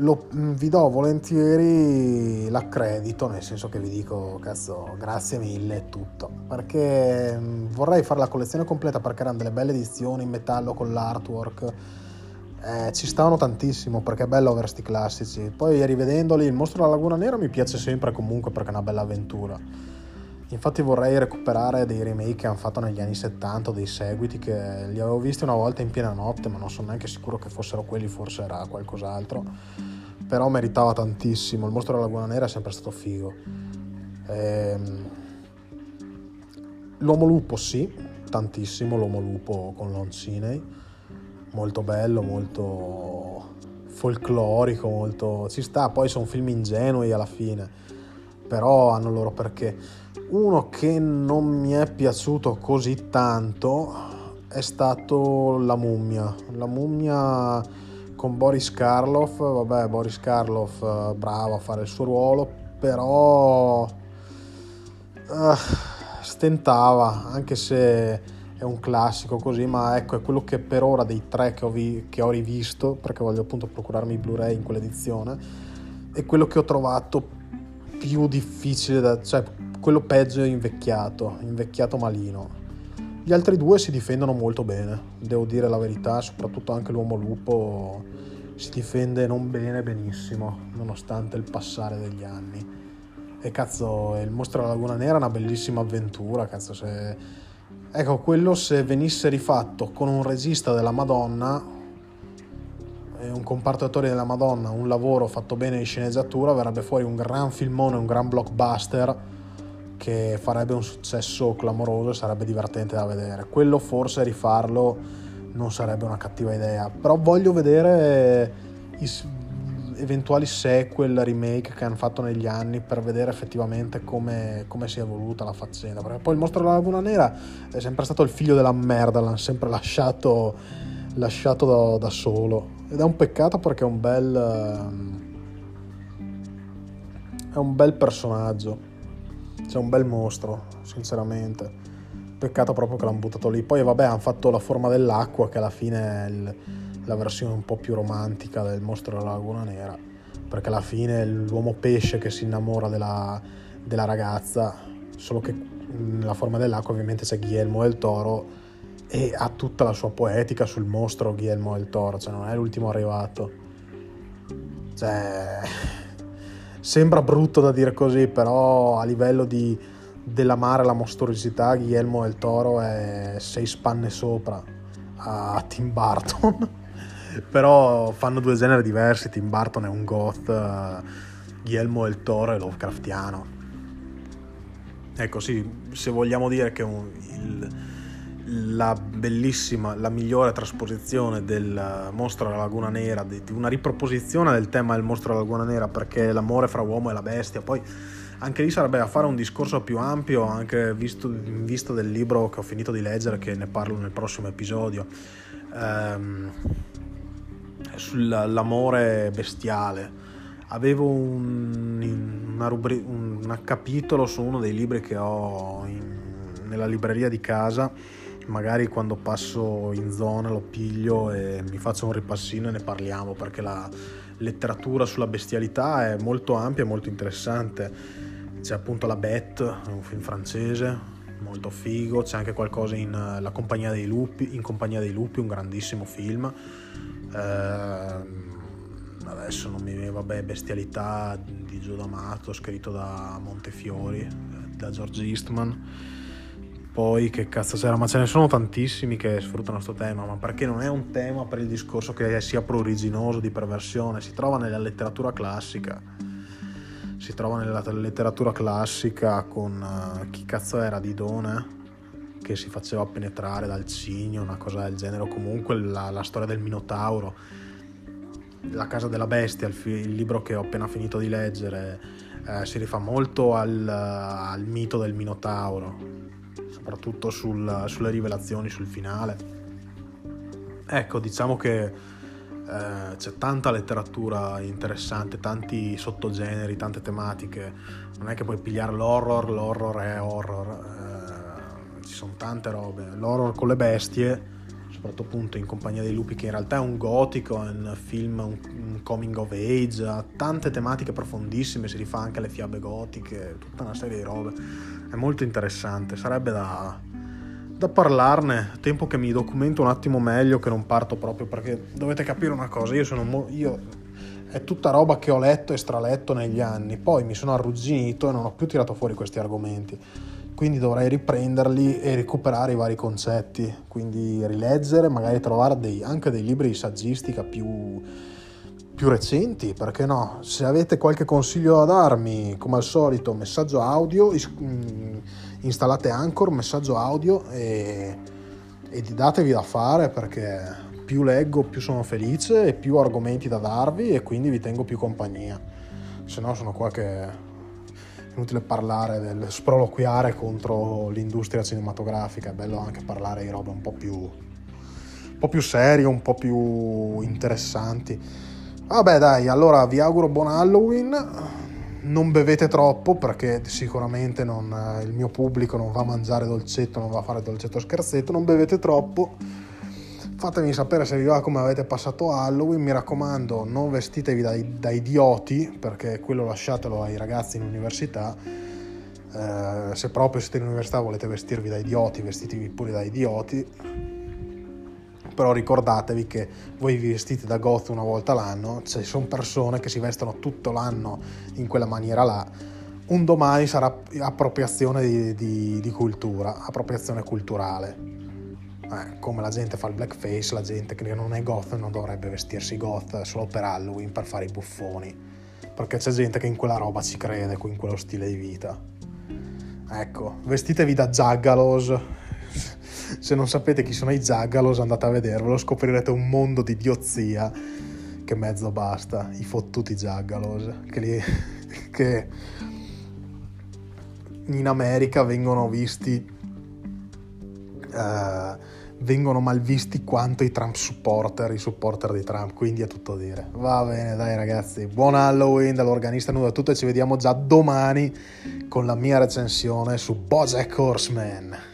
lo, 0.00 0.26
mm, 0.34 0.52
vi 0.52 0.68
do 0.68 0.88
volentieri 0.88 2.48
l'accredito, 2.50 3.28
nel 3.28 3.42
senso 3.42 3.68
che 3.68 3.78
vi 3.78 3.88
dico, 3.88 4.38
cazzo, 4.40 4.94
grazie 4.98 5.38
mille 5.38 5.76
e 5.76 5.88
tutto, 5.88 6.30
perché 6.48 7.36
mm, 7.38 7.66
vorrei 7.72 8.02
fare 8.02 8.20
la 8.20 8.28
collezione 8.28 8.64
completa 8.64 9.00
perché 9.00 9.22
erano 9.22 9.38
delle 9.38 9.50
belle 9.50 9.72
edizioni 9.72 10.24
in 10.24 10.30
metallo 10.30 10.74
con 10.74 10.92
l'artwork. 10.92 11.72
Eh, 12.62 12.92
ci 12.92 13.06
stavano 13.06 13.38
tantissimo 13.38 14.02
perché 14.02 14.24
è 14.24 14.26
bello 14.26 14.50
avere 14.50 14.66
sti 14.66 14.82
classici. 14.82 15.52
Poi 15.54 15.84
rivedendoli, 15.86 16.44
il 16.44 16.52
mostro 16.52 16.82
della 16.82 16.94
Laguna 16.94 17.16
Nera 17.16 17.38
mi 17.38 17.48
piace 17.48 17.78
sempre 17.78 18.12
comunque 18.12 18.50
perché 18.50 18.68
è 18.68 18.72
una 18.72 18.82
bella 18.82 19.00
avventura. 19.02 19.58
Infatti 20.52 20.82
vorrei 20.82 21.16
recuperare 21.16 21.86
dei 21.86 22.02
remake 22.02 22.34
che 22.34 22.46
hanno 22.48 22.56
fatto 22.56 22.80
negli 22.80 23.00
anni 23.00 23.14
70, 23.14 23.70
dei 23.70 23.86
seguiti 23.86 24.38
che 24.38 24.88
li 24.88 24.98
avevo 24.98 25.20
visti 25.20 25.44
una 25.44 25.54
volta 25.54 25.80
in 25.80 25.90
piena 25.90 26.12
notte, 26.12 26.48
ma 26.48 26.58
non 26.58 26.68
sono 26.68 26.88
neanche 26.88 27.06
sicuro 27.06 27.38
che 27.38 27.48
fossero 27.48 27.84
quelli, 27.84 28.08
forse 28.08 28.42
era 28.42 28.66
qualcos'altro. 28.68 29.44
Però 30.26 30.48
meritava 30.48 30.92
tantissimo, 30.92 31.66
il 31.66 31.72
mostro 31.72 31.94
della 31.94 32.06
Laguna 32.06 32.26
Nera 32.26 32.46
è 32.46 32.48
sempre 32.48 32.72
stato 32.72 32.90
figo. 32.90 33.32
Ehm... 34.26 35.18
L'Uomo 36.98 37.24
Lupo 37.24 37.56
sì, 37.56 37.90
tantissimo, 38.28 38.96
l'Uomo 38.96 39.20
Lupo 39.20 39.72
con 39.76 39.90
Lon 39.90 40.10
Ciney, 40.10 40.62
molto 41.52 41.82
bello, 41.82 42.22
molto 42.22 43.54
folclorico, 43.86 44.88
molto... 44.88 45.48
ci 45.48 45.62
sta, 45.62 45.88
poi 45.90 46.08
sono 46.08 46.26
film 46.26 46.48
ingenui 46.48 47.12
alla 47.12 47.24
fine, 47.24 47.68
però 48.50 48.90
hanno 48.90 49.10
loro 49.10 49.30
perché 49.30 49.76
uno 50.30 50.68
che 50.70 50.98
non 50.98 51.46
mi 51.46 51.70
è 51.70 51.88
piaciuto 51.88 52.56
così 52.56 53.08
tanto 53.08 53.94
è 54.48 54.60
stato 54.60 55.56
La 55.58 55.76
mummia. 55.76 56.34
La 56.54 56.66
mummia 56.66 57.62
con 58.16 58.36
Boris 58.36 58.72
Karloff, 58.72 59.38
vabbè 59.38 59.86
Boris 59.86 60.18
Karloff 60.18 60.82
eh, 60.82 61.14
bravo 61.14 61.54
a 61.54 61.58
fare 61.60 61.82
il 61.82 61.86
suo 61.86 62.04
ruolo, 62.06 62.48
però 62.80 63.84
uh, 63.84 63.88
stentava, 66.20 67.30
anche 67.30 67.54
se 67.54 68.20
è 68.56 68.64
un 68.64 68.80
classico 68.80 69.36
così, 69.36 69.64
ma 69.64 69.96
ecco 69.96 70.16
è 70.16 70.22
quello 70.22 70.42
che 70.42 70.58
per 70.58 70.82
ora 70.82 71.04
dei 71.04 71.28
tre 71.28 71.54
che 71.54 71.64
ho, 71.64 71.70
vi- 71.70 72.06
che 72.08 72.20
ho 72.20 72.30
rivisto, 72.30 72.98
perché 73.00 73.22
voglio 73.22 73.42
appunto 73.42 73.68
procurarmi 73.68 74.14
i 74.14 74.18
Blu-ray 74.18 74.56
in 74.56 74.64
quell'edizione, 74.64 75.38
è 76.12 76.26
quello 76.26 76.48
che 76.48 76.58
ho 76.58 76.64
trovato 76.64 77.38
più 78.00 78.26
difficile, 78.28 79.00
da, 79.00 79.22
cioè 79.22 79.44
quello 79.78 80.00
peggio 80.00 80.42
invecchiato, 80.42 81.36
invecchiato 81.42 81.98
malino. 81.98 82.48
Gli 83.22 83.32
altri 83.34 83.58
due 83.58 83.78
si 83.78 83.90
difendono 83.90 84.32
molto 84.32 84.64
bene, 84.64 84.98
devo 85.18 85.44
dire 85.44 85.68
la 85.68 85.76
verità, 85.76 86.22
soprattutto 86.22 86.72
anche 86.72 86.92
l'uomo 86.92 87.16
lupo 87.16 88.02
si 88.56 88.70
difende 88.70 89.26
non 89.26 89.50
bene 89.50 89.82
benissimo, 89.82 90.70
nonostante 90.72 91.36
il 91.36 91.44
passare 91.48 91.98
degli 91.98 92.24
anni. 92.24 92.78
E 93.42 93.50
cazzo, 93.50 94.16
il 94.16 94.30
mostro 94.30 94.62
della 94.62 94.72
Laguna 94.72 94.96
Nera 94.96 95.14
è 95.14 95.16
una 95.16 95.30
bellissima 95.30 95.82
avventura, 95.82 96.46
cazzo, 96.46 96.72
se... 96.72 97.16
Ecco, 97.92 98.18
quello 98.18 98.54
se 98.54 98.82
venisse 98.82 99.28
rifatto 99.28 99.90
con 99.90 100.08
un 100.08 100.22
regista 100.22 100.72
della 100.72 100.90
Madonna, 100.90 101.62
un 103.28 103.42
comparto 103.42 103.84
attori 103.84 104.08
della 104.08 104.24
Madonna, 104.24 104.70
un 104.70 104.88
lavoro 104.88 105.26
fatto 105.26 105.56
bene 105.56 105.78
in 105.78 105.84
sceneggiatura, 105.84 106.52
verrebbe 106.52 106.82
fuori 106.82 107.04
un 107.04 107.16
gran 107.16 107.50
filmone, 107.50 107.96
un 107.96 108.06
gran 108.06 108.28
blockbuster 108.28 109.16
che 109.96 110.38
farebbe 110.40 110.72
un 110.72 110.82
successo 110.82 111.54
clamoroso 111.54 112.10
e 112.10 112.14
sarebbe 112.14 112.44
divertente 112.44 112.94
da 112.94 113.04
vedere. 113.04 113.46
Quello 113.50 113.78
forse 113.78 114.22
rifarlo 114.22 114.96
non 115.52 115.70
sarebbe 115.70 116.04
una 116.04 116.16
cattiva 116.16 116.54
idea, 116.54 116.88
però 116.88 117.16
voglio 117.16 117.52
vedere 117.52 118.68
eventuali 119.96 120.46
sequel, 120.46 121.22
remake 121.22 121.74
che 121.74 121.84
hanno 121.84 121.96
fatto 121.96 122.22
negli 122.22 122.46
anni 122.46 122.80
per 122.80 123.02
vedere 123.02 123.30
effettivamente 123.30 124.02
come, 124.02 124.64
come 124.66 124.88
si 124.88 124.98
è 124.98 125.02
evoluta 125.02 125.44
la 125.44 125.52
faccenda. 125.52 126.00
Perché 126.00 126.18
poi 126.18 126.34
il 126.34 126.40
mostro 126.40 126.60
della 126.60 126.74
Laguna 126.74 127.00
Nera 127.00 127.34
è 127.70 127.80
sempre 127.80 128.04
stato 128.04 128.22
il 128.22 128.30
figlio 128.30 128.54
della 128.54 128.72
merda, 128.72 129.20
l'hanno 129.20 129.36
sempre 129.36 129.68
lasciato, 129.68 130.54
lasciato 131.14 131.66
da, 131.66 131.98
da, 131.98 132.10
solo. 132.10 132.78
Ed 132.92 132.98
è 132.98 133.04
un 133.04 133.14
peccato 133.14 133.58
perché 133.58 133.84
è 133.84 133.86
un 133.86 134.00
bel. 134.00 134.34
È 137.52 137.56
un 137.56 137.76
bel 137.76 137.92
personaggio. 137.92 138.78
C'è 139.64 139.78
un 139.78 139.88
bel 139.88 140.04
mostro, 140.04 140.64
sinceramente. 140.82 141.72
Peccato 142.36 142.72
proprio 142.72 142.98
che 142.98 143.04
l'hanno 143.04 143.18
buttato 143.18 143.48
lì. 143.48 143.62
Poi, 143.62 143.84
vabbè, 143.84 144.02
hanno 144.02 144.18
fatto 144.18 144.50
la 144.50 144.58
forma 144.58 144.88
dell'acqua, 144.88 145.48
che 145.48 145.58
alla 145.58 145.70
fine 145.70 146.00
è 146.00 146.28
il, 146.28 146.56
la 147.04 147.14
versione 147.14 147.54
un 147.54 147.64
po' 147.64 147.76
più 147.76 147.94
romantica 147.94 148.64
del 148.64 148.80
mostro 148.80 149.18
della 149.18 149.30
Laguna 149.30 149.62
Nera. 149.62 149.96
Perché 150.48 150.68
alla 150.68 150.80
fine 150.80 151.22
è 151.22 151.26
l'uomo 151.26 151.74
pesce 151.74 152.18
che 152.18 152.30
si 152.30 152.42
innamora 152.42 152.88
della, 152.88 153.40
della 153.84 154.04
ragazza, 154.04 154.74
solo 155.16 155.38
che 155.38 155.52
nella 155.52 156.34
forma 156.34 156.58
dell'acqua 156.58 156.92
ovviamente 156.92 157.24
c'è 157.24 157.38
Guillermo 157.38 157.82
del 157.82 157.98
Toro 157.98 158.46
e 159.10 159.32
ha 159.36 159.48
tutta 159.48 159.84
la 159.84 159.92
sua 159.92 160.10
poetica 160.10 160.64
sul 160.66 160.84
mostro 160.84 161.34
Guillermo 161.34 161.74
del 161.74 161.90
Toro, 161.90 162.18
cioè 162.18 162.32
non 162.32 162.48
è 162.48 162.54
l'ultimo 162.54 162.88
arrivato. 162.88 163.50
Cioè 164.94 165.60
Sembra 166.80 167.20
brutto 167.20 167.60
da 167.60 167.72
dire 167.72 167.92
così, 167.92 168.26
però 168.26 168.98
a 168.98 169.04
livello 169.04 169.44
di, 169.44 169.78
dell'amare 170.24 170.82
la 170.82 170.94
mostruosità, 170.94 171.76
Guillermo 171.76 172.22
del 172.22 172.36
Toro 172.36 172.80
è 172.80 173.36
sei 173.38 173.66
spanne 173.66 174.08
sopra 174.08 174.62
a 175.16 175.62
Tim 175.68 175.92
Burton. 175.92 176.68
però 177.50 178.10
fanno 178.12 178.40
due 178.40 178.54
generi 178.54 178.82
diversi, 178.82 179.28
Tim 179.28 179.50
Burton 179.50 179.84
è 179.84 179.88
un 179.88 180.04
goth, 180.06 181.02
Guillermo 181.62 182.04
del 182.04 182.22
Toro 182.22 182.52
è 182.52 182.58
Lovecraftiano. 182.58 183.58
Ecco 185.16 185.38
sì, 185.38 185.70
se 185.92 186.10
vogliamo 186.10 186.48
dire 186.48 186.72
che 186.72 186.82
un, 186.82 187.10
il, 187.34 187.68
la 188.46 188.94
bellissima, 188.94 189.94
la 189.94 190.08
migliore 190.08 190.52
trasposizione 190.52 191.44
del 191.44 192.10
mostro 192.12 192.46
della 192.46 192.58
Laguna 192.58 192.88
Nera, 192.88 193.24
di 193.24 193.42
una 193.52 193.68
riproposizione 193.68 194.52
del 194.52 194.68
tema 194.68 194.94
del 194.94 195.02
mostro 195.02 195.32
della 195.32 195.44
Laguna 195.44 195.64
Nera, 195.64 195.88
perché 195.88 196.32
l'amore 196.32 196.68
fra 196.68 196.82
uomo 196.82 197.10
e 197.10 197.12
la 197.12 197.22
bestia, 197.22 197.60
poi 197.60 197.80
anche 198.38 198.62
lì 198.62 198.70
sarebbe 198.70 198.98
da 198.98 199.06
fare 199.06 199.26
un 199.26 199.36
discorso 199.36 199.82
più 199.82 199.98
ampio, 199.98 200.44
anche 200.46 200.94
visto, 200.94 201.28
in 201.28 201.66
vista 201.66 201.92
del 201.92 202.10
libro 202.10 202.48
che 202.48 202.60
ho 202.60 202.62
finito 202.62 202.90
di 202.90 203.02
leggere, 203.02 203.38
che 203.38 203.54
ne 203.54 203.66
parlo 203.66 203.96
nel 203.96 204.10
prossimo 204.10 204.48
episodio, 204.48 205.06
ehm, 205.74 206.50
sull'amore 207.96 209.30
bestiale. 209.34 210.18
Avevo 210.68 211.06
un, 211.06 212.50
una 212.54 212.68
rubri- 212.68 213.04
un, 213.04 213.58
capitolo 213.62 214.24
su 214.24 214.42
uno 214.42 214.58
dei 214.58 214.72
libri 214.72 215.00
che 215.00 215.16
ho 215.16 215.84
in, 215.86 216.18
nella 216.66 216.86
libreria 216.86 217.28
di 217.28 217.40
casa 217.40 217.92
magari 218.50 218.88
quando 218.88 219.14
passo 219.14 219.92
in 219.92 220.10
zona 220.10 220.50
lo 220.50 220.60
piglio 220.60 221.30
e 221.30 221.62
mi 221.70 221.78
faccio 221.78 222.06
un 222.06 222.12
ripassino 222.12 222.68
e 222.68 222.72
ne 222.72 222.80
parliamo 222.80 223.32
perché 223.34 223.62
la 223.62 223.88
letteratura 224.38 225.06
sulla 225.06 225.28
bestialità 225.28 226.08
è 226.08 226.16
molto 226.20 226.54
ampia 226.54 226.82
e 226.82 226.86
molto 226.86 227.08
interessante. 227.08 227.90
C'è 228.60 228.74
appunto 228.74 229.06
La 229.06 229.16
Bête, 229.16 229.62
un 229.88 230.02
film 230.02 230.20
francese, 230.20 230.98
molto 231.38 231.70
figo, 231.70 232.22
c'è 232.22 232.36
anche 232.36 232.52
qualcosa 232.52 232.96
in 232.96 233.10
La 233.40 233.50
compagnia 233.50 233.90
dei 233.90 234.06
lupi, 234.06 234.54
in 234.54 234.62
Compagnia 234.62 235.00
dei 235.00 235.12
lupi, 235.12 235.40
un 235.40 235.46
grandissimo 235.46 236.04
film. 236.04 236.52
Eh, 237.32 237.38
adesso 239.24 239.68
non 239.70 239.80
mi 239.82 239.92
viene, 239.92 240.10
vabbè, 240.10 240.42
Bestialità 240.42 241.40
di 241.42 241.80
Gio 241.80 241.94
D'Amato, 241.94 242.52
scritto 242.52 242.90
da 242.90 243.38
Montefiori, 243.42 244.26
da 244.76 244.90
George 244.90 245.22
Eastman 245.22 246.18
poi 246.92 247.30
che 247.30 247.48
cazzo 247.48 247.76
c'era, 247.76 247.96
ma 247.96 248.08
ce 248.08 248.18
ne 248.18 248.26
sono 248.26 248.48
tantissimi 248.48 249.16
che 249.16 249.40
sfruttano 249.40 249.76
questo 249.76 249.92
tema, 249.92 250.24
ma 250.24 250.34
perché 250.34 250.66
non 250.66 250.82
è 250.82 250.88
un 250.88 251.10
tema 251.10 251.44
per 251.44 251.60
il 251.60 251.68
discorso 251.68 252.12
che 252.12 252.40
sia 252.40 252.62
pruriginoso 252.62 253.38
di 253.38 253.50
perversione, 253.50 254.20
si 254.20 254.32
trova 254.32 254.58
nella 254.58 254.78
letteratura 254.78 255.32
classica. 255.32 256.00
Si 257.16 257.34
trova 257.34 257.58
nella 257.58 257.82
letteratura 257.92 258.50
classica 258.50 259.42
con 259.44 259.80
uh, 259.80 260.30
chi 260.30 260.44
cazzo 260.44 260.80
era 260.80 260.98
Didone 260.98 261.78
che 262.42 262.56
si 262.56 262.70
faceva 262.70 263.06
penetrare 263.06 263.66
dal 263.66 263.84
cigno, 263.84 264.42
una 264.42 264.56
cosa 264.56 264.82
del 264.82 264.96
genere, 264.96 265.22
o 265.22 265.28
comunque 265.28 265.78
la, 265.78 266.10
la 266.10 266.22
storia 266.22 266.48
del 266.48 266.58
Minotauro, 266.58 267.34
La 268.72 268.86
casa 268.86 269.06
della 269.06 269.26
bestia, 269.26 269.68
il, 269.68 269.76
il 269.84 270.14
libro 270.14 270.42
che 270.42 270.54
ho 270.54 270.62
appena 270.62 270.88
finito 270.88 271.18
di 271.18 271.28
leggere, 271.28 272.00
eh, 272.44 272.66
si 272.66 272.78
rifà 272.78 272.98
molto 272.98 273.54
al, 273.54 273.86
al 273.86 274.64
mito 274.64 274.98
del 274.98 275.12
Minotauro 275.12 276.38
soprattutto 276.90 277.30
sul, 277.30 277.84
sulle 277.86 278.10
rivelazioni, 278.10 278.68
sul 278.68 278.86
finale. 278.86 279.36
Ecco, 280.86 281.20
diciamo 281.20 281.56
che 281.56 281.84
eh, 281.84 283.16
c'è 283.16 283.38
tanta 283.38 283.70
letteratura 283.70 284.58
interessante, 284.60 285.38
tanti 285.38 285.96
sottogeneri, 285.96 286.76
tante 286.76 287.00
tematiche. 287.00 287.72
Non 288.18 288.28
è 288.28 288.34
che 288.34 288.44
puoi 288.44 288.58
pigliare 288.58 288.92
l'horror, 288.92 289.50
l'horror 289.50 289.96
è 289.98 290.20
horror. 290.20 292.00
Eh, 292.00 292.04
ci 292.04 292.12
sono 292.12 292.32
tante 292.36 292.70
robe. 292.70 293.10
L'horror 293.14 293.54
con 293.54 293.68
le 293.68 293.76
bestie, 293.76 294.42
soprattutto 295.00 295.22
appunto 295.22 295.56
in 295.56 295.64
compagnia 295.64 296.02
dei 296.02 296.12
lupi, 296.12 296.34
che 296.34 296.44
in 296.44 296.50
realtà 296.50 296.76
è 296.76 296.78
un 296.78 296.98
gotico, 296.98 297.56
è 297.64 297.70
un 297.70 297.96
film, 298.00 298.38
un, 298.40 298.58
un 298.92 299.00
coming 299.02 299.34
of 299.38 299.50
age, 299.50 300.04
ha 300.06 300.22
tante 300.36 300.70
tematiche 300.70 301.12
profondissime, 301.12 301.88
si 301.88 301.96
rifà 301.96 302.18
anche 302.18 302.38
alle 302.38 302.50
fiabe 302.50 302.78
gotiche, 302.78 303.56
tutta 303.58 303.84
una 303.84 303.94
serie 303.94 304.18
di 304.18 304.22
robe. 304.22 304.52
È 305.10 305.16
molto 305.16 305.42
interessante, 305.42 306.16
sarebbe 306.16 306.50
da, 306.50 307.00
da 307.02 307.88
parlarne, 307.88 308.72
tempo 308.80 309.06
che 309.06 309.16
mi 309.16 309.32
documento 309.32 309.80
un 309.80 309.88
attimo 309.88 310.20
meglio, 310.20 310.58
che 310.58 310.68
non 310.68 310.84
parto 310.84 311.16
proprio 311.16 311.46
perché 311.46 311.82
dovete 311.94 312.22
capire 312.22 312.52
una 312.52 312.68
cosa, 312.68 312.94
io 312.94 313.04
sono 313.04 313.24
mo- 313.24 313.46
io 313.48 313.78
è 314.50 314.64
tutta 314.64 314.90
roba 314.90 315.18
che 315.18 315.30
ho 315.30 315.38
letto 315.38 315.72
e 315.72 315.78
straletto 315.78 316.34
negli 316.34 316.60
anni, 316.60 316.98
poi 316.98 317.24
mi 317.24 317.34
sono 317.34 317.54
arrugginito 317.54 318.28
e 318.28 318.32
non 318.32 318.44
ho 318.44 318.52
più 318.52 318.66
tirato 318.66 318.92
fuori 318.92 319.14
questi 319.14 319.38
argomenti, 319.38 319.98
quindi 320.60 320.78
dovrei 320.78 321.08
riprenderli 321.08 322.02
e 322.02 322.14
recuperare 322.14 322.72
i 322.72 322.74
vari 322.74 322.94
concetti, 322.94 323.74
quindi 323.88 324.46
rileggere, 324.46 325.08
magari 325.08 325.40
trovare 325.40 325.78
dei, 325.78 326.02
anche 326.02 326.30
dei 326.30 326.42
libri 326.42 326.68
di 326.68 326.74
saggistica 326.74 327.42
più, 327.42 327.98
più 328.94 329.08
recenti, 329.08 329.72
perché 329.72 330.04
no? 330.04 330.40
Se 330.42 330.66
avete 330.66 330.98
qualche 330.98 331.24
consiglio 331.24 331.76
da 331.76 331.86
darmi, 331.86 332.56
come 332.58 332.76
al 332.76 332.82
solito, 332.82 333.32
messaggio 333.32 333.80
audio, 333.80 334.32
mm, 334.32 335.16
installate 335.60 336.10
Anchor, 336.10 336.50
messaggio 336.50 336.98
audio 336.98 337.48
e, 337.48 338.18
e 338.90 339.00
datevi 339.00 339.52
da 339.52 339.62
fare 339.62 340.10
perché 340.10 340.60
più 341.06 341.22
leggo 341.22 341.62
più 341.62 341.80
sono 341.80 342.02
felice 342.02 342.66
e 342.66 342.74
più 342.74 342.98
argomenti 342.98 343.48
da 343.48 343.56
darvi 343.56 344.10
e 344.10 344.22
quindi 344.22 344.50
vi 344.50 344.60
tengo 344.60 344.84
più 344.84 344.98
compagnia. 344.98 345.58
Se 346.26 346.42
no 346.42 346.52
sono 346.52 346.72
qua 346.72 346.90
che 346.90 347.48
è 348.32 348.36
inutile 348.36 348.60
parlare 348.60 349.18
del 349.18 349.46
sproloquiare 349.48 350.34
contro 350.34 351.08
l'industria 351.08 351.62
cinematografica, 351.62 352.50
è 352.50 352.52
bello 352.52 352.78
anche 352.78 353.02
parlare 353.04 353.42
di 353.42 353.50
robe 353.50 353.70
un 353.70 353.80
po' 353.80 353.92
più, 353.92 354.14
un 354.14 355.38
po' 355.38 355.48
più 355.48 355.60
serie, 355.60 356.04
un 356.04 356.22
po' 356.22 356.34
più 356.34 357.20
interessanti. 357.22 358.18
Vabbè 358.86 359.18
dai, 359.18 359.48
allora 359.48 359.84
vi 359.86 360.00
auguro 360.00 360.28
buon 360.28 360.48
Halloween, 360.48 361.16
non 362.02 362.30
bevete 362.30 362.68
troppo 362.68 363.16
perché 363.16 363.62
sicuramente 363.64 364.44
non, 364.44 364.72
eh, 364.72 365.02
il 365.02 365.12
mio 365.12 365.28
pubblico 365.28 365.76
non 365.76 365.92
va 365.92 366.00
a 366.00 366.04
mangiare 366.04 366.46
dolcetto, 366.46 367.00
non 367.00 367.10
va 367.10 367.18
a 367.18 367.22
fare 367.22 367.42
dolcetto 367.42 367.78
scherzetto, 367.78 368.32
non 368.32 368.44
bevete 368.44 368.78
troppo. 368.78 369.36
Fatemi 370.40 370.72
sapere 370.72 371.04
se 371.04 371.18
vi 371.18 371.24
va 371.24 371.42
come 371.42 371.58
avete 371.58 371.84
passato 371.84 372.32
Halloween, 372.32 372.80
mi 372.80 372.92
raccomando 372.92 373.64
non 373.68 373.90
vestitevi 373.90 374.40
da, 374.40 374.56
da 374.56 374.88
idioti 374.88 375.76
perché 375.78 376.18
quello 376.18 376.46
lasciatelo 376.46 377.02
ai 377.02 377.18
ragazzi 377.18 377.58
in 377.58 377.62
università. 377.64 378.34
Eh, 379.32 379.94
se 379.94 380.08
proprio 380.08 380.40
siete 380.40 380.56
in 380.56 380.62
università 380.62 380.98
volete 380.98 381.26
vestirvi 381.26 381.68
da 381.68 381.76
idioti, 381.76 382.22
vestitevi 382.22 382.70
pure 382.70 382.90
da 382.90 383.02
idioti 383.02 383.66
però 385.34 385.52
ricordatevi 385.52 386.26
che 386.26 386.48
voi 386.78 386.96
vi 386.96 387.10
vestite 387.10 387.44
da 387.46 387.58
goth 387.58 387.90
una 387.90 388.02
volta 388.02 388.32
l'anno, 388.32 388.80
ci 388.84 389.02
sono 389.02 389.26
persone 389.26 389.78
che 389.78 389.90
si 389.90 389.98
vestono 389.98 390.38
tutto 390.38 390.72
l'anno 390.72 391.20
in 391.56 391.66
quella 391.66 391.86
maniera 391.86 392.22
là, 392.22 392.46
un 393.08 393.26
domani 393.26 393.66
sarà 393.66 393.94
appropriazione 394.20 395.02
di, 395.06 395.34
di, 395.34 395.80
di 395.80 395.90
cultura, 395.90 396.64
appropriazione 396.64 397.22
culturale. 397.22 398.19
Eh, 398.92 399.20
come 399.20 399.40
la 399.40 399.50
gente 399.50 399.76
fa 399.76 399.86
il 399.86 399.94
blackface, 399.94 400.52
la 400.52 400.62
gente 400.62 400.96
che 400.96 401.14
non 401.14 401.32
è 401.32 401.44
goth 401.44 401.76
non 401.76 401.92
dovrebbe 401.92 402.28
vestirsi 402.28 402.76
goth 402.76 403.22
solo 403.22 403.46
per 403.46 403.62
Halloween, 403.62 404.10
per 404.10 404.24
fare 404.24 404.46
i 404.46 404.50
buffoni, 404.50 405.14
perché 405.72 405.98
c'è 405.98 406.10
gente 406.10 406.40
che 406.40 406.48
in 406.48 406.56
quella 406.56 406.76
roba 406.76 407.00
ci 407.00 407.16
crede, 407.16 407.56
in 407.62 407.76
quello 407.76 407.96
stile 407.96 408.26
di 408.26 408.34
vita. 408.34 408.76
Ecco, 409.92 410.38
vestitevi 410.42 410.92
da 410.94 411.06
Jaggalos, 411.06 412.00
se 413.20 413.34
non 413.36 413.46
sapete 413.46 413.84
chi 413.84 413.92
sono 413.92 414.10
i 414.10 414.24
Zaggalos 414.24 414.80
andate 414.80 415.06
a 415.06 415.10
vedervelo, 415.10 415.56
scoprirete 415.56 416.10
un 416.10 416.28
mondo 416.28 416.62
di 416.62 416.72
idiozia 416.72 417.52
che 418.24 418.34
mezzo 418.34 418.72
basta, 418.72 419.30
i 419.34 419.44
fottuti 419.44 419.96
Zaggalos, 419.96 420.68
che, 420.90 421.00
li, 421.00 421.22
che 421.92 422.28
in 424.46 424.66
America 424.66 425.22
vengono 425.22 425.68
visti... 425.68 426.38
Uh, 427.92 428.78
vengono 429.00 429.40
malvisti 429.40 430.04
quanto 430.04 430.44
i 430.44 430.50
Trump 430.50 430.74
supporter, 430.74 431.52
i 431.52 431.58
supporter 431.58 432.12
di 432.12 432.22
Trump, 432.22 432.54
quindi 432.54 432.82
è 432.82 432.86
tutto 432.86 433.16
dire. 433.16 433.48
Va 433.52 433.84
bene, 433.84 434.16
dai 434.16 434.36
ragazzi, 434.36 434.86
buon 434.86 435.14
Halloween 435.14 435.74
dall'organista 435.74 436.32
nudo 436.32 436.46
a 436.46 436.52
tutto 436.52 436.70
e 436.70 436.74
ci 436.74 436.86
vediamo 436.86 437.16
già 437.16 437.32
domani 437.32 438.12
con 438.68 438.86
la 438.86 438.94
mia 438.94 439.18
recensione 439.18 439.98
su 439.98 440.14
Bojack 440.14 440.78
Horseman. 440.78 441.69